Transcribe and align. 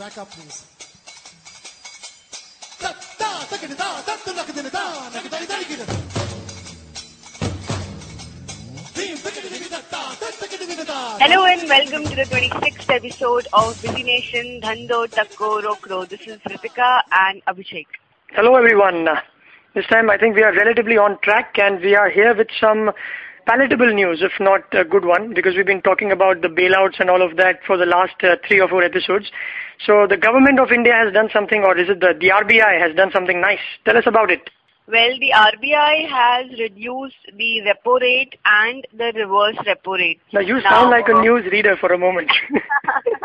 Back 0.00 0.16
up, 0.16 0.30
please. 0.30 0.64
Hello 11.20 11.44
and 11.44 11.68
welcome 11.68 12.04
to 12.04 12.16
the 12.16 12.24
26th 12.24 12.88
episode 12.88 13.46
of 13.52 13.82
Busy 13.82 14.02
Nation 14.02 14.62
Dhandho 14.62 15.06
Takko 15.06 15.62
Rokdo. 15.62 16.08
This 16.08 16.20
is 16.26 16.38
Ritika 16.48 17.02
and 17.12 17.44
Abhishek. 17.44 17.84
Hello, 18.30 18.56
everyone. 18.56 19.06
This 19.74 19.84
time, 19.84 20.08
I 20.08 20.16
think 20.16 20.34
we 20.34 20.42
are 20.42 20.54
relatively 20.54 20.96
on 20.96 21.18
track, 21.20 21.58
and 21.58 21.78
we 21.82 21.94
are 21.94 22.08
here 22.08 22.34
with 22.34 22.48
some 22.58 22.90
palatable 23.50 23.92
news, 23.92 24.22
if 24.22 24.32
not 24.38 24.62
a 24.72 24.84
good 24.84 25.04
one, 25.04 25.34
because 25.34 25.56
we've 25.56 25.66
been 25.66 25.82
talking 25.82 26.12
about 26.12 26.40
the 26.40 26.48
bailouts 26.48 27.00
and 27.00 27.10
all 27.10 27.20
of 27.20 27.36
that 27.36 27.58
for 27.66 27.76
the 27.76 27.86
last 27.86 28.14
uh, 28.22 28.36
three 28.46 28.60
or 28.60 28.68
four 28.68 28.82
episodes. 28.84 29.26
So 29.84 30.06
the 30.08 30.16
government 30.16 30.60
of 30.60 30.70
India 30.70 30.94
has 30.94 31.12
done 31.12 31.28
something, 31.32 31.64
or 31.64 31.76
is 31.76 31.88
it 31.88 31.98
the, 31.98 32.14
the 32.20 32.28
RBI 32.28 32.80
has 32.80 32.94
done 32.94 33.10
something 33.12 33.40
nice? 33.40 33.64
Tell 33.84 33.96
us 33.96 34.04
about 34.06 34.30
it. 34.30 34.50
Well, 34.86 35.18
the 35.18 35.32
RBI 35.34 36.08
has 36.08 36.58
reduced 36.58 37.22
the 37.36 37.62
repo 37.66 38.00
rate 38.00 38.38
and 38.44 38.86
the 38.96 39.12
reverse 39.14 39.56
repo 39.66 39.98
rate. 39.98 40.20
Now, 40.32 40.40
you 40.40 40.60
sound 40.62 40.90
Now, 40.90 40.90
like 40.90 41.08
a 41.08 41.20
news 41.20 41.44
reader 41.50 41.76
for 41.80 41.92
a 41.92 41.98
moment. 41.98 42.30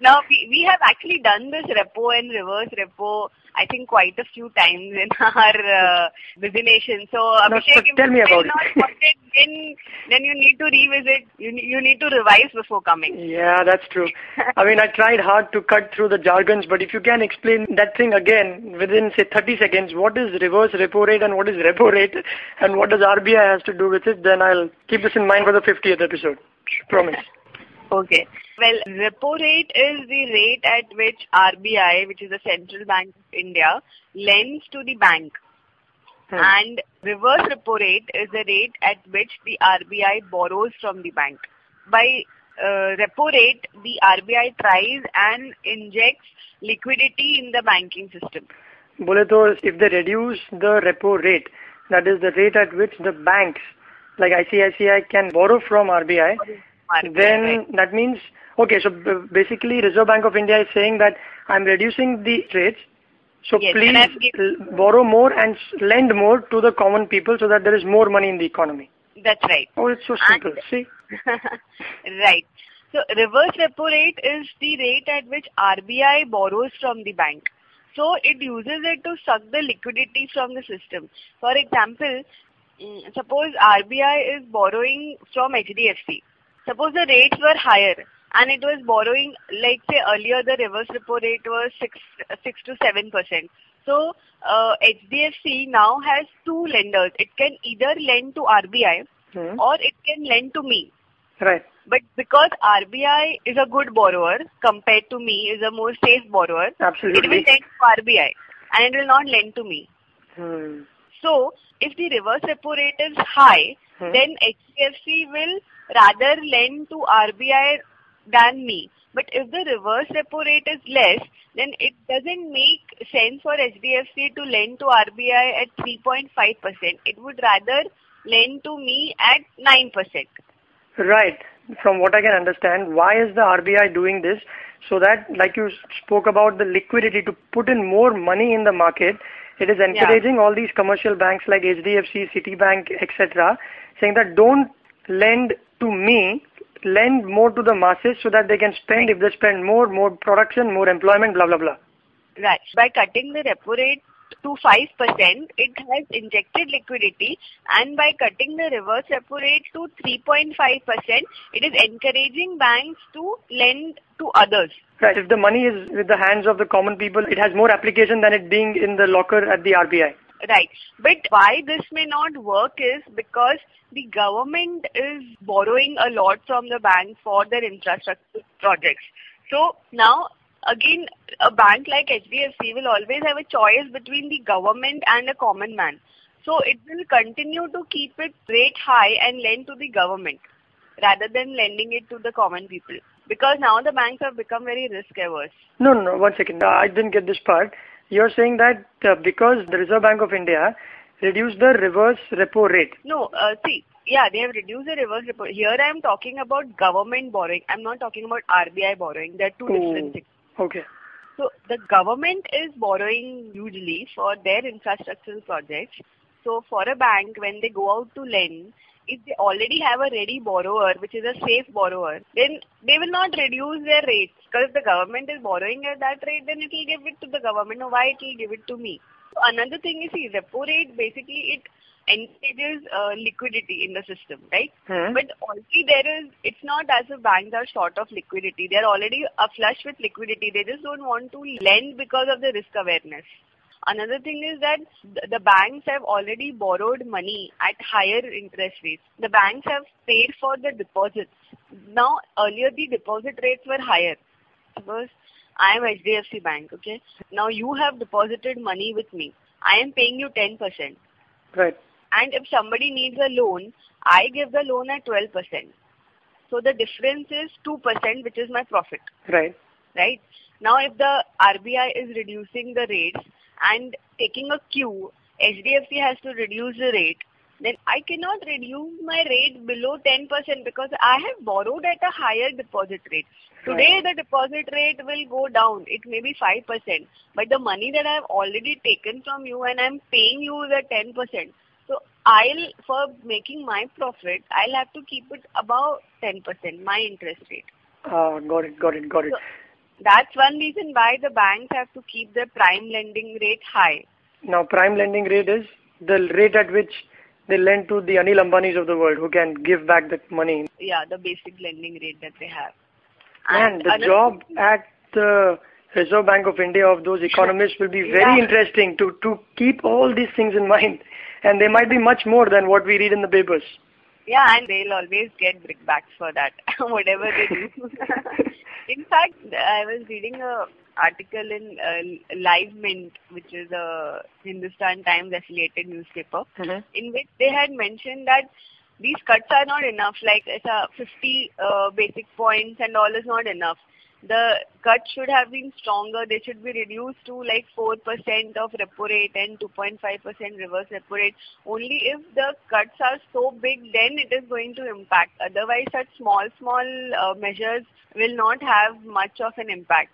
Now, 0.00 0.20
we, 0.28 0.46
we 0.50 0.66
have 0.68 0.80
actually 0.82 1.18
done 1.18 1.50
this 1.50 1.64
repo 1.66 2.18
and 2.18 2.30
reverse 2.30 2.68
repo, 2.76 3.28
I 3.54 3.66
think, 3.66 3.88
quite 3.88 4.18
a 4.18 4.24
few 4.32 4.48
times 4.56 4.94
in 4.96 5.08
our 5.20 6.06
uh, 6.06 6.08
busy 6.40 6.62
nation. 6.62 7.06
So, 7.10 7.18
Abhishek, 7.18 7.84
if 7.84 7.96
tell 7.96 8.08
me 8.08 8.20
about 8.20 8.46
not 8.46 8.90
it. 8.90 8.96
it, 9.02 9.16
then, 9.36 9.74
then 10.08 10.24
you 10.24 10.34
need 10.34 10.56
to 10.58 10.64
revisit, 10.64 11.28
you, 11.38 11.50
you 11.52 11.80
need 11.82 12.00
to 12.00 12.06
revise 12.06 12.50
before 12.54 12.80
coming. 12.80 13.18
yeah, 13.18 13.62
that's 13.64 13.86
true. 13.90 14.08
I 14.56 14.64
mean, 14.64 14.80
I 14.80 14.86
tried 14.86 15.20
hard 15.20 15.52
to 15.52 15.60
cut 15.60 15.90
through 15.94 16.08
the 16.08 16.18
jargons, 16.18 16.64
but 16.68 16.80
if 16.82 16.94
you 16.94 17.00
can 17.00 17.20
explain 17.20 17.66
that 17.76 17.96
thing 17.96 18.14
again 18.14 18.76
within, 18.78 19.12
say, 19.16 19.24
30 19.32 19.58
seconds, 19.58 19.92
what 19.94 20.16
is 20.16 20.40
reverse 20.40 20.72
repo 20.72 21.06
rate 21.06 21.22
and 21.22 21.36
what 21.36 21.48
is 21.48 21.56
repo 21.56 21.92
rate 21.92 22.14
and 22.60 22.76
what 22.76 22.90
does 22.90 23.00
RBI 23.00 23.52
has 23.52 23.62
to 23.64 23.72
do 23.72 23.88
with 23.88 24.06
it, 24.06 24.22
then 24.22 24.40
I'll 24.40 24.70
keep 24.88 25.02
this 25.02 25.12
in 25.14 25.26
mind 25.26 25.44
for 25.44 25.52
the 25.52 25.60
50th 25.60 26.00
episode. 26.02 26.38
Promise. 26.88 27.16
Okay. 27.92 28.24
Well, 28.60 28.78
repo 28.86 29.40
rate 29.40 29.72
is 29.74 30.06
the 30.06 30.24
rate 30.32 30.64
at 30.64 30.94
which 30.94 31.16
RBI, 31.32 32.06
which 32.06 32.20
is 32.20 32.30
the 32.30 32.40
Central 32.46 32.84
Bank 32.84 33.14
of 33.16 33.22
India, 33.32 33.80
lends 34.14 34.64
to 34.72 34.84
the 34.84 34.96
bank. 34.96 35.32
Hmm. 36.28 36.36
And 36.36 36.82
reverse 37.02 37.48
repo 37.50 37.78
rate 37.80 38.10
is 38.12 38.28
the 38.32 38.44
rate 38.46 38.74
at 38.82 38.98
which 39.10 39.30
the 39.46 39.58
RBI 39.62 40.30
borrows 40.30 40.72
from 40.80 41.02
the 41.02 41.10
bank. 41.10 41.38
By 41.90 42.22
uh, 42.62 42.96
repo 43.00 43.32
rate, 43.32 43.66
the 43.82 43.98
RBI 44.02 44.56
tries 44.58 45.02
and 45.14 45.54
injects 45.64 46.26
liquidity 46.60 47.40
in 47.42 47.52
the 47.52 47.62
banking 47.62 48.10
system. 48.12 48.46
If 49.62 49.78
they 49.78 49.88
reduce 49.88 50.38
the 50.52 50.80
repo 50.84 51.22
rate, 51.22 51.48
that 51.88 52.06
is 52.06 52.20
the 52.20 52.32
rate 52.36 52.56
at 52.56 52.76
which 52.76 52.92
the 53.02 53.12
banks 53.12 53.62
like 54.18 54.32
ICICI 54.32 55.08
can 55.08 55.30
borrow 55.30 55.60
from 55.66 55.88
RBI, 55.88 56.36
RBI, 56.90 57.14
then 57.16 57.42
right? 57.42 57.76
that 57.76 57.94
means, 57.94 58.18
okay, 58.62 58.80
so 58.80 58.90
basically 59.32 59.80
Reserve 59.80 60.06
Bank 60.06 60.24
of 60.24 60.36
India 60.36 60.60
is 60.60 60.66
saying 60.74 60.98
that 60.98 61.16
I'm 61.48 61.64
reducing 61.64 62.22
the 62.22 62.44
rates, 62.54 62.78
so 63.44 63.58
Yes, 63.60 63.72
please 63.74 63.88
and 63.88 63.98
I've 63.98 64.20
given- 64.20 64.76
borrow 64.76 65.02
more 65.04 65.32
and 65.32 65.56
lend 65.80 66.14
more 66.14 66.40
to 66.40 66.60
the 66.60 66.72
common 66.72 67.06
people 67.06 67.36
so 67.38 67.48
that 67.48 67.64
there 67.64 67.74
is 67.74 67.84
more 67.84 68.08
money 68.10 68.28
in 68.28 68.38
the 68.38 68.44
economy. 68.46 68.90
That's 69.24 69.42
right. 69.48 69.68
Oh, 69.76 69.86
it's 69.88 70.06
so 70.06 70.14
And- 70.14 70.42
simple. 70.42 70.52
See? 70.70 70.86
right. 72.24 72.46
So 72.92 73.02
reverse 73.16 73.56
repo 73.58 73.86
rate 73.86 74.18
is 74.24 74.48
the 74.60 74.76
rate 74.78 75.08
at 75.08 75.26
which 75.28 75.46
RBI 75.58 76.28
borrows 76.30 76.72
from 76.80 77.02
the 77.04 77.12
bank. 77.12 77.44
So 77.96 78.16
it 78.22 78.40
uses 78.42 78.80
it 78.84 79.02
to 79.04 79.16
suck 79.24 79.42
the 79.52 79.62
liquidity 79.62 80.28
from 80.32 80.54
the 80.54 80.62
system. 80.62 81.08
For 81.40 81.56
example, 81.56 82.22
mm, 82.82 83.14
suppose 83.14 83.52
RBI 83.60 84.36
is 84.38 84.44
borrowing 84.46 85.16
from 85.34 85.52
HDFC. 85.54 86.22
Suppose 86.68 86.92
the 86.94 87.06
rates 87.08 87.36
were 87.40 87.56
higher 87.56 87.94
and 88.34 88.50
it 88.50 88.60
was 88.60 88.82
borrowing, 88.86 89.34
like 89.62 89.80
say 89.90 89.98
earlier 90.14 90.42
the 90.42 90.56
reverse 90.58 90.86
repo 90.88 91.20
rate 91.22 91.42
was 91.46 91.70
6, 91.80 91.98
6 92.44 92.62
to 92.66 92.76
7 92.82 93.10
percent. 93.10 93.50
So 93.86 94.12
uh, 94.48 94.74
HDFC 94.82 95.68
now 95.68 95.98
has 96.00 96.26
two 96.44 96.66
lenders. 96.66 97.12
It 97.18 97.28
can 97.36 97.56
either 97.64 97.94
lend 98.00 98.34
to 98.36 98.42
RBI 98.42 99.06
Hmm. 99.32 99.60
or 99.60 99.74
it 99.76 99.94
can 100.04 100.24
lend 100.24 100.54
to 100.54 100.62
me. 100.62 100.92
Right. 101.40 101.64
But 101.86 102.00
because 102.16 102.50
RBI 102.64 103.36
is 103.46 103.56
a 103.56 103.64
good 103.70 103.94
borrower 103.94 104.38
compared 104.64 105.04
to 105.10 105.20
me, 105.20 105.52
is 105.54 105.62
a 105.62 105.70
more 105.70 105.92
safe 106.04 106.28
borrower, 106.30 106.70
Absolutely. 106.80 107.20
it 107.20 107.28
will 107.30 107.44
lend 107.46 107.62
to 107.62 108.02
RBI 108.02 108.28
and 108.72 108.92
it 108.94 108.98
will 108.98 109.06
not 109.06 109.26
lend 109.26 109.54
to 109.54 109.62
me. 109.62 109.88
Hmm. 110.34 110.80
So, 111.22 111.54
if 111.80 111.96
the 111.96 112.10
reverse 112.10 112.40
repo 112.42 112.76
rate 112.76 112.98
is 112.98 113.16
high, 113.18 113.76
Hmm. 114.00 114.12
then 114.12 114.34
HDFC 114.42 115.26
will 115.30 115.60
rather 115.94 116.42
lend 116.42 116.88
to 116.88 117.04
RBI 117.22 117.78
than 118.26 118.66
me. 118.66 118.90
But 119.14 119.24
if 119.32 119.50
the 119.50 119.64
reverse 119.66 120.06
repo 120.10 120.44
rate 120.44 120.66
is 120.66 120.80
less, 120.88 121.20
then 121.56 121.72
it 121.80 121.94
doesn't 122.08 122.52
make 122.52 122.80
sense 123.10 123.42
for 123.42 123.56
HDFC 123.56 124.34
to 124.36 124.42
lend 124.42 124.78
to 124.78 124.84
RBI 124.84 125.62
at 125.62 125.84
3.5%. 125.84 126.28
It 127.04 127.18
would 127.18 127.40
rather 127.42 127.88
lend 128.24 128.62
to 128.64 128.76
me 128.76 129.14
at 129.18 129.40
9%. 129.58 130.26
Right. 130.98 131.38
From 131.82 132.00
what 132.00 132.14
I 132.14 132.20
can 132.20 132.32
understand, 132.32 132.94
why 132.94 133.20
is 133.20 133.34
the 133.34 133.40
RBI 133.40 133.94
doing 133.94 134.22
this? 134.22 134.40
So 134.88 134.98
that, 135.00 135.26
like 135.36 135.56
you 135.56 135.70
spoke 136.04 136.26
about 136.26 136.58
the 136.58 136.64
liquidity 136.64 137.22
to 137.22 137.32
put 137.52 137.68
in 137.68 137.84
more 137.88 138.12
money 138.14 138.54
in 138.54 138.64
the 138.64 138.72
market, 138.72 139.16
it 139.58 139.68
is 139.68 139.76
encouraging 139.78 140.38
all 140.38 140.54
these 140.54 140.70
commercial 140.74 141.14
banks 141.14 141.44
like 141.46 141.62
HDFC, 141.62 142.30
Citibank, 142.34 142.90
etc., 143.00 143.58
saying 144.00 144.14
that 144.14 144.34
don't 144.34 144.70
lend 145.08 145.54
to 145.80 145.92
me, 145.92 146.42
lend 146.84 147.26
more 147.26 147.50
to 147.50 147.62
the 147.62 147.74
masses 147.74 148.16
so 148.22 148.30
that 148.30 148.48
they 148.48 148.58
can 148.58 148.74
spend. 148.82 149.10
If 149.10 149.20
they 149.20 149.30
spend 149.30 149.64
more, 149.64 149.86
more 149.88 150.10
production, 150.10 150.72
more 150.74 150.88
employment, 150.88 151.34
blah 151.34 151.46
blah 151.46 151.58
blah. 151.58 151.76
Right. 152.42 152.60
By 152.74 152.88
cutting 152.88 153.32
the 153.32 153.40
repo 153.40 153.76
rate 153.76 154.02
to 154.42 154.56
5%, 154.64 154.88
it 155.58 155.72
has 155.78 156.06
injected 156.10 156.70
liquidity 156.70 157.38
and 157.68 157.96
by 157.96 158.12
cutting 158.18 158.56
the 158.56 158.70
reverse 158.70 159.04
repo 159.10 159.40
rate 159.40 159.64
to 159.72 159.88
3.5%, 160.04 160.54
it 161.52 161.64
is 161.64 161.72
encouraging 161.84 162.56
banks 162.58 163.00
to 163.12 163.36
lend 163.50 164.00
to 164.18 164.28
others. 164.34 164.70
Right. 165.00 165.18
If 165.18 165.28
the 165.28 165.36
money 165.36 165.64
is 165.64 165.90
with 165.90 166.08
the 166.08 166.16
hands 166.16 166.46
of 166.46 166.58
the 166.58 166.66
common 166.66 166.96
people, 166.96 167.24
it 167.24 167.38
has 167.38 167.54
more 167.54 167.70
application 167.70 168.20
than 168.20 168.32
it 168.32 168.48
being 168.48 168.76
in 168.76 168.96
the 168.96 169.06
locker 169.06 169.50
at 169.50 169.64
the 169.64 169.72
RBI. 169.72 170.14
Right. 170.48 170.68
But 170.98 171.18
why 171.28 171.62
this 171.66 171.82
may 171.92 172.06
not 172.06 172.36
work 172.36 172.72
is 172.78 173.02
because 173.14 173.58
the 173.92 174.04
government 174.12 174.86
is 174.94 175.22
borrowing 175.42 175.96
a 175.98 176.10
lot 176.10 176.38
from 176.46 176.68
the 176.68 176.78
bank 176.78 177.16
for 177.22 177.44
their 177.44 177.64
infrastructure 177.64 178.40
projects. 178.60 179.02
So 179.50 179.76
now 179.92 180.28
again 180.66 181.06
a 181.40 181.50
bank 181.50 181.88
like 181.88 182.08
HDFC 182.08 182.74
will 182.74 182.88
always 182.88 183.22
have 183.26 183.36
a 183.36 183.44
choice 183.44 183.90
between 183.92 184.28
the 184.28 184.38
government 184.38 185.02
and 185.06 185.28
a 185.28 185.34
common 185.34 185.76
man. 185.76 186.00
So 186.44 186.58
it 186.60 186.78
will 186.88 187.04
continue 187.04 187.68
to 187.68 187.84
keep 187.90 188.14
its 188.18 188.34
rate 188.48 188.76
high 188.82 189.12
and 189.22 189.42
lend 189.42 189.66
to 189.66 189.74
the 189.78 189.88
government 189.88 190.40
rather 191.02 191.28
than 191.32 191.56
lending 191.56 191.92
it 191.92 192.08
to 192.10 192.18
the 192.18 192.32
common 192.32 192.68
people. 192.68 192.96
Because 193.28 193.58
now 193.60 193.80
the 193.80 193.92
banks 193.92 194.22
have 194.22 194.36
become 194.36 194.64
very 194.64 194.88
risk 194.88 195.16
averse. 195.18 195.50
No, 195.78 195.92
no, 195.92 196.02
no. 196.02 196.16
One 196.16 196.32
second. 196.36 196.62
I 196.62 196.88
didn't 196.88 197.12
get 197.12 197.26
this 197.26 197.38
part. 197.44 197.74
You're 198.10 198.30
saying 198.36 198.58
that 198.58 198.84
uh, 199.04 199.14
because 199.22 199.66
the 199.70 199.78
Reserve 199.78 200.02
Bank 200.02 200.20
of 200.20 200.32
India 200.32 200.76
reduced 201.22 201.58
the 201.58 201.68
reverse 201.80 202.18
repo 202.32 202.68
rate. 202.68 202.92
No, 203.04 203.26
uh, 203.26 203.54
see, 203.64 203.84
yeah, 204.06 204.28
they 204.32 204.38
have 204.38 204.50
reduced 204.50 204.86
the 204.86 204.96
reverse 204.96 205.24
repo. 205.30 205.48
Here 205.48 205.76
I 205.78 205.88
am 205.88 206.00
talking 206.00 206.38
about 206.38 206.76
government 206.76 207.32
borrowing. 207.32 207.62
I'm 207.68 207.82
not 207.82 208.00
talking 208.00 208.24
about 208.24 208.42
RBI 208.50 208.98
borrowing. 208.98 209.36
They're 209.38 209.52
two 209.58 209.68
different 209.68 210.08
Oh. 210.08 210.12
things. 210.12 210.26
Okay. 210.58 210.82
So 211.36 211.48
the 211.68 211.78
government 211.88 212.44
is 212.52 212.72
borrowing 212.76 213.50
usually 213.54 214.08
for 214.14 214.34
their 214.44 214.62
infrastructural 214.62 215.44
projects. 215.46 215.96
So 216.44 216.64
for 216.68 216.82
a 216.88 216.96
bank, 216.96 217.36
when 217.38 217.60
they 217.62 217.68
go 217.68 217.98
out 217.98 218.14
to 218.16 218.22
lend, 218.22 218.72
if 219.08 219.20
they 219.26 219.34
already 219.38 219.80
have 219.80 220.00
a 220.00 220.10
ready 220.10 220.38
borrower, 220.38 220.94
which 220.98 221.14
is 221.14 221.24
a 221.24 221.38
safe 221.46 221.66
borrower, 221.72 222.20
then 222.34 222.60
they 222.86 222.98
will 222.98 223.10
not 223.10 223.30
reduce 223.36 223.84
their 223.84 224.02
rates. 224.06 224.34
Because 224.46 224.68
if 224.68 224.74
the 224.74 224.82
government 224.84 225.30
is 225.30 225.42
borrowing 225.42 225.84
at 225.86 226.00
that 226.00 226.22
rate, 226.26 226.44
then 226.46 226.62
it 226.62 226.70
will 226.72 226.86
give 226.86 227.06
it 227.06 227.20
to 227.20 227.30
the 227.30 227.40
government. 227.40 227.80
Why 227.90 228.14
it 228.14 228.18
will 228.22 228.36
give 228.36 228.52
it 228.52 228.66
to 228.68 228.76
me? 228.76 229.00
So 229.34 229.40
another 229.44 229.78
thing 229.78 230.02
is, 230.02 230.10
see, 230.12 230.30
repo 230.30 230.66
rate 230.66 230.96
basically 230.96 231.58
it 231.58 231.62
encourages 232.08 232.82
uh, 232.90 233.14
liquidity 233.16 233.84
in 233.86 233.94
the 233.94 234.02
system, 234.02 234.40
right? 234.50 234.72
Hmm. 234.86 235.14
But 235.14 235.30
already 235.42 235.84
there 235.86 236.06
is, 236.18 236.30
it's 236.42 236.64
not 236.64 236.86
as 236.90 237.06
if 237.08 237.22
banks 237.22 237.54
are 237.54 237.66
short 237.66 237.98
of 237.98 238.10
liquidity. 238.10 238.68
They 238.68 238.76
are 238.76 238.84
already 238.84 239.24
flush 239.56 239.78
with 239.84 239.96
liquidity. 240.00 240.50
They 240.52 240.64
just 240.64 240.82
don't 240.82 241.04
want 241.04 241.30
to 241.32 241.40
lend 241.62 241.96
because 241.96 242.26
of 242.32 242.40
the 242.40 242.52
risk 242.52 242.70
awareness. 242.74 243.24
Another 243.86 244.18
thing 244.18 244.42
is 244.44 244.60
that 244.60 244.78
the 245.30 245.40
banks 245.40 245.86
have 245.86 246.02
already 246.02 246.52
borrowed 246.52 247.06
money 247.06 247.50
at 247.60 247.74
higher 247.80 248.20
interest 248.30 248.76
rates. 248.84 249.02
The 249.18 249.30
banks 249.30 249.66
have 249.66 249.84
paid 250.06 250.32
for 250.38 250.56
the 250.58 250.72
deposits. 250.76 251.30
Now, 251.88 252.18
earlier 252.38 252.70
the 252.76 252.88
deposit 252.88 253.38
rates 253.42 253.62
were 253.66 253.80
higher. 253.80 254.16
Suppose 254.76 255.08
I 255.56 255.76
am 255.76 255.82
HDFC 255.82 256.42
Bank, 256.42 256.72
okay? 256.74 257.00
Now 257.32 257.48
you 257.48 257.72
have 257.74 257.98
deposited 257.98 258.60
money 258.60 258.92
with 258.94 259.10
me. 259.14 259.34
I 259.62 259.78
am 259.78 259.92
paying 259.92 260.20
you 260.20 260.28
10%. 260.28 260.58
Right. 261.56 261.76
And 262.12 262.34
if 262.34 262.48
somebody 262.48 262.90
needs 262.90 263.16
a 263.16 263.28
loan, 263.30 263.72
I 264.02 264.28
give 264.28 264.52
the 264.52 264.62
loan 264.64 264.90
at 264.90 265.06
12%. 265.06 265.32
So 266.50 266.60
the 266.62 266.72
difference 266.72 267.28
is 267.30 267.50
2%, 267.66 268.24
which 268.24 268.38
is 268.38 268.50
my 268.50 268.64
profit. 268.64 269.00
Right. 269.28 269.56
Right? 269.96 270.20
Now 270.60 270.76
if 270.78 270.96
the 270.98 271.24
RBI 271.40 271.92
is 271.96 272.14
reducing 272.16 272.74
the 272.74 272.86
rates 272.88 273.20
and 273.62 273.96
taking 274.18 274.50
a 274.50 274.60
cue, 274.70 275.12
HDFC 275.42 276.00
has 276.00 276.16
to 276.22 276.30
reduce 276.30 276.76
the 276.76 276.90
rate, 276.92 277.18
then 277.60 277.74
I 277.86 278.00
cannot 278.06 278.38
reduce 278.46 279.00
my 279.04 279.24
rate 279.28 279.66
below 279.66 279.98
10% 279.98 280.64
because 280.64 280.88
I 281.00 281.18
have 281.18 281.44
borrowed 281.44 281.84
at 281.84 281.98
a 282.02 282.10
higher 282.10 282.50
deposit 282.56 283.02
rate. 283.10 283.26
Today 283.66 284.00
the 284.02 284.14
deposit 284.16 284.68
rate 284.72 285.00
will 285.04 285.26
go 285.28 285.48
down. 285.48 285.84
It 285.86 286.00
may 286.06 286.20
be 286.22 286.34
5%. 286.40 287.06
But 287.34 287.50
the 287.50 287.58
money 287.58 287.92
that 287.92 288.06
I 288.06 288.14
have 288.14 288.24
already 288.24 288.80
taken 288.82 289.22
from 289.22 289.44
you 289.44 289.62
and 289.64 289.78
I 289.78 289.84
am 289.84 290.00
paying 290.10 290.40
you 290.40 290.66
the 290.68 290.82
10%. 290.90 291.52
So 291.86 291.98
I'll, 292.24 292.66
for 292.86 293.08
making 293.24 293.66
my 293.66 293.86
profit, 293.96 294.42
I'll 294.50 294.74
have 294.76 294.92
to 294.94 295.02
keep 295.08 295.24
it 295.30 295.44
above 295.58 295.98
10%, 296.22 296.82
my 296.82 296.98
interest 296.98 297.42
rate. 297.50 297.64
Uh, 298.04 298.40
got 298.40 298.64
it, 298.64 298.78
got 298.80 298.96
it, 298.96 299.08
got 299.08 299.26
it. 299.26 299.32
So 299.32 299.38
that's 300.04 300.34
one 300.34 300.58
reason 300.58 300.92
why 300.92 301.18
the 301.22 301.30
banks 301.30 301.68
have 301.72 301.92
to 301.94 302.02
keep 302.10 302.32
their 302.34 302.46
prime 302.46 302.88
lending 302.90 303.38
rate 303.40 303.62
high. 303.70 304.04
Now, 304.42 304.64
prime 304.64 304.96
lending 304.96 305.24
rate 305.24 305.48
is 305.48 305.66
the 306.00 306.28
rate 306.34 306.56
at 306.56 306.72
which 306.72 306.92
they 307.48 307.58
lend 307.58 307.88
to 307.88 308.00
the 308.00 308.16
Anil 308.16 308.40
Ambanis 308.40 308.78
of 308.78 308.86
the 308.86 308.96
world 308.96 309.18
who 309.18 309.28
can 309.28 309.54
give 309.54 309.86
back 309.86 310.08
that 310.10 310.30
money. 310.30 310.68
Yeah, 310.78 311.04
the 311.08 311.18
basic 311.18 311.54
lending 311.62 311.98
rate 312.00 312.20
that 312.22 312.32
they 312.40 312.46
have. 312.46 312.72
And 313.48 313.82
the 313.82 313.98
job 314.04 314.42
at 314.56 314.86
the 315.12 315.58
Reserve 315.96 316.26
Bank 316.26 316.46
of 316.46 316.60
India 316.60 316.86
of 316.86 317.04
those 317.04 317.22
economists 317.22 317.74
will 317.80 317.88
be 317.88 318.02
very 318.02 318.36
Yeah. 318.36 318.44
interesting 318.44 318.96
to, 318.98 319.16
to 319.22 319.38
keep 319.56 319.84
all 319.84 320.14
these 320.14 320.28
things 320.36 320.54
in 320.54 320.68
mind. 320.68 321.00
And 321.42 321.60
they 321.60 321.68
might 321.68 321.90
be 321.90 321.98
much 321.98 322.24
more 322.26 322.48
than 322.48 322.68
what 322.68 322.86
we 322.86 322.98
read 322.98 323.12
in 323.12 323.22
the 323.22 323.28
papers. 323.28 323.62
Yeah, 324.30 324.46
and 324.56 324.68
they'll 324.68 324.92
always 324.92 325.30
get 325.38 325.62
brickbats 325.64 326.12
for 326.18 326.30
that, 326.32 326.52
whatever 326.78 327.28
they 327.36 327.46
do. 327.54 327.68
in 328.88 329.04
fact, 329.06 329.34
I 329.52 329.84
was 329.86 330.06
reading 330.08 330.36
a 330.40 330.66
article 330.96 331.50
in 331.58 331.78
uh, 331.90 332.36
Live 332.36 332.74
Mint, 332.74 333.12
which 333.30 333.52
is 333.52 333.70
a 333.72 334.22
Hindustan 334.44 335.02
Times 335.04 335.32
affiliated 335.40 335.88
newspaper, 335.88 336.42
Mhm. 336.58 336.84
in 336.94 337.12
which 337.12 337.28
they 337.38 337.50
had 337.50 337.70
mentioned 337.72 338.28
that 338.28 338.50
these 339.00 339.16
cuts 339.26 339.50
are 339.50 339.64
not 339.66 339.84
enough. 339.84 340.16
Like 340.22 340.44
it's 340.46 340.64
a 340.66 340.88
50 340.96 341.50
uh, 341.58 341.90
basic 341.90 342.26
points 342.36 342.80
and 342.80 342.96
all 342.96 343.14
is 343.20 343.26
not 343.26 343.46
enough. 343.46 343.78
The 344.26 344.56
cut 344.82 345.00
should 345.14 345.30
have 345.30 345.50
been 345.50 345.72
stronger. 345.78 346.24
They 346.28 346.40
should 346.44 346.62
be 346.62 346.72
reduced 346.72 347.24
to 347.26 347.34
like 347.42 347.66
4% 347.76 347.96
of 348.56 348.70
repo 348.72 349.08
rate 349.08 349.32
and 349.34 349.58
2.5% 349.58 350.00
reverse 350.58 350.86
repo 350.92 351.16
rate. 351.16 351.34
Only 351.64 352.02
if 352.04 352.20
the 352.34 352.54
cuts 352.68 353.00
are 353.00 353.18
so 353.32 353.50
big, 353.62 353.80
then 353.92 354.18
it 354.18 354.32
is 354.32 354.48
going 354.48 354.74
to 354.74 354.88
impact. 354.88 355.32
Otherwise, 355.40 355.86
such 355.90 356.08
small, 356.18 356.46
small 356.58 356.84
uh, 357.18 357.34
measures 357.34 357.84
will 358.14 358.36
not 358.36 358.62
have 358.62 359.02
much 359.04 359.40
of 359.40 359.52
an 359.56 359.70
impact. 359.70 360.10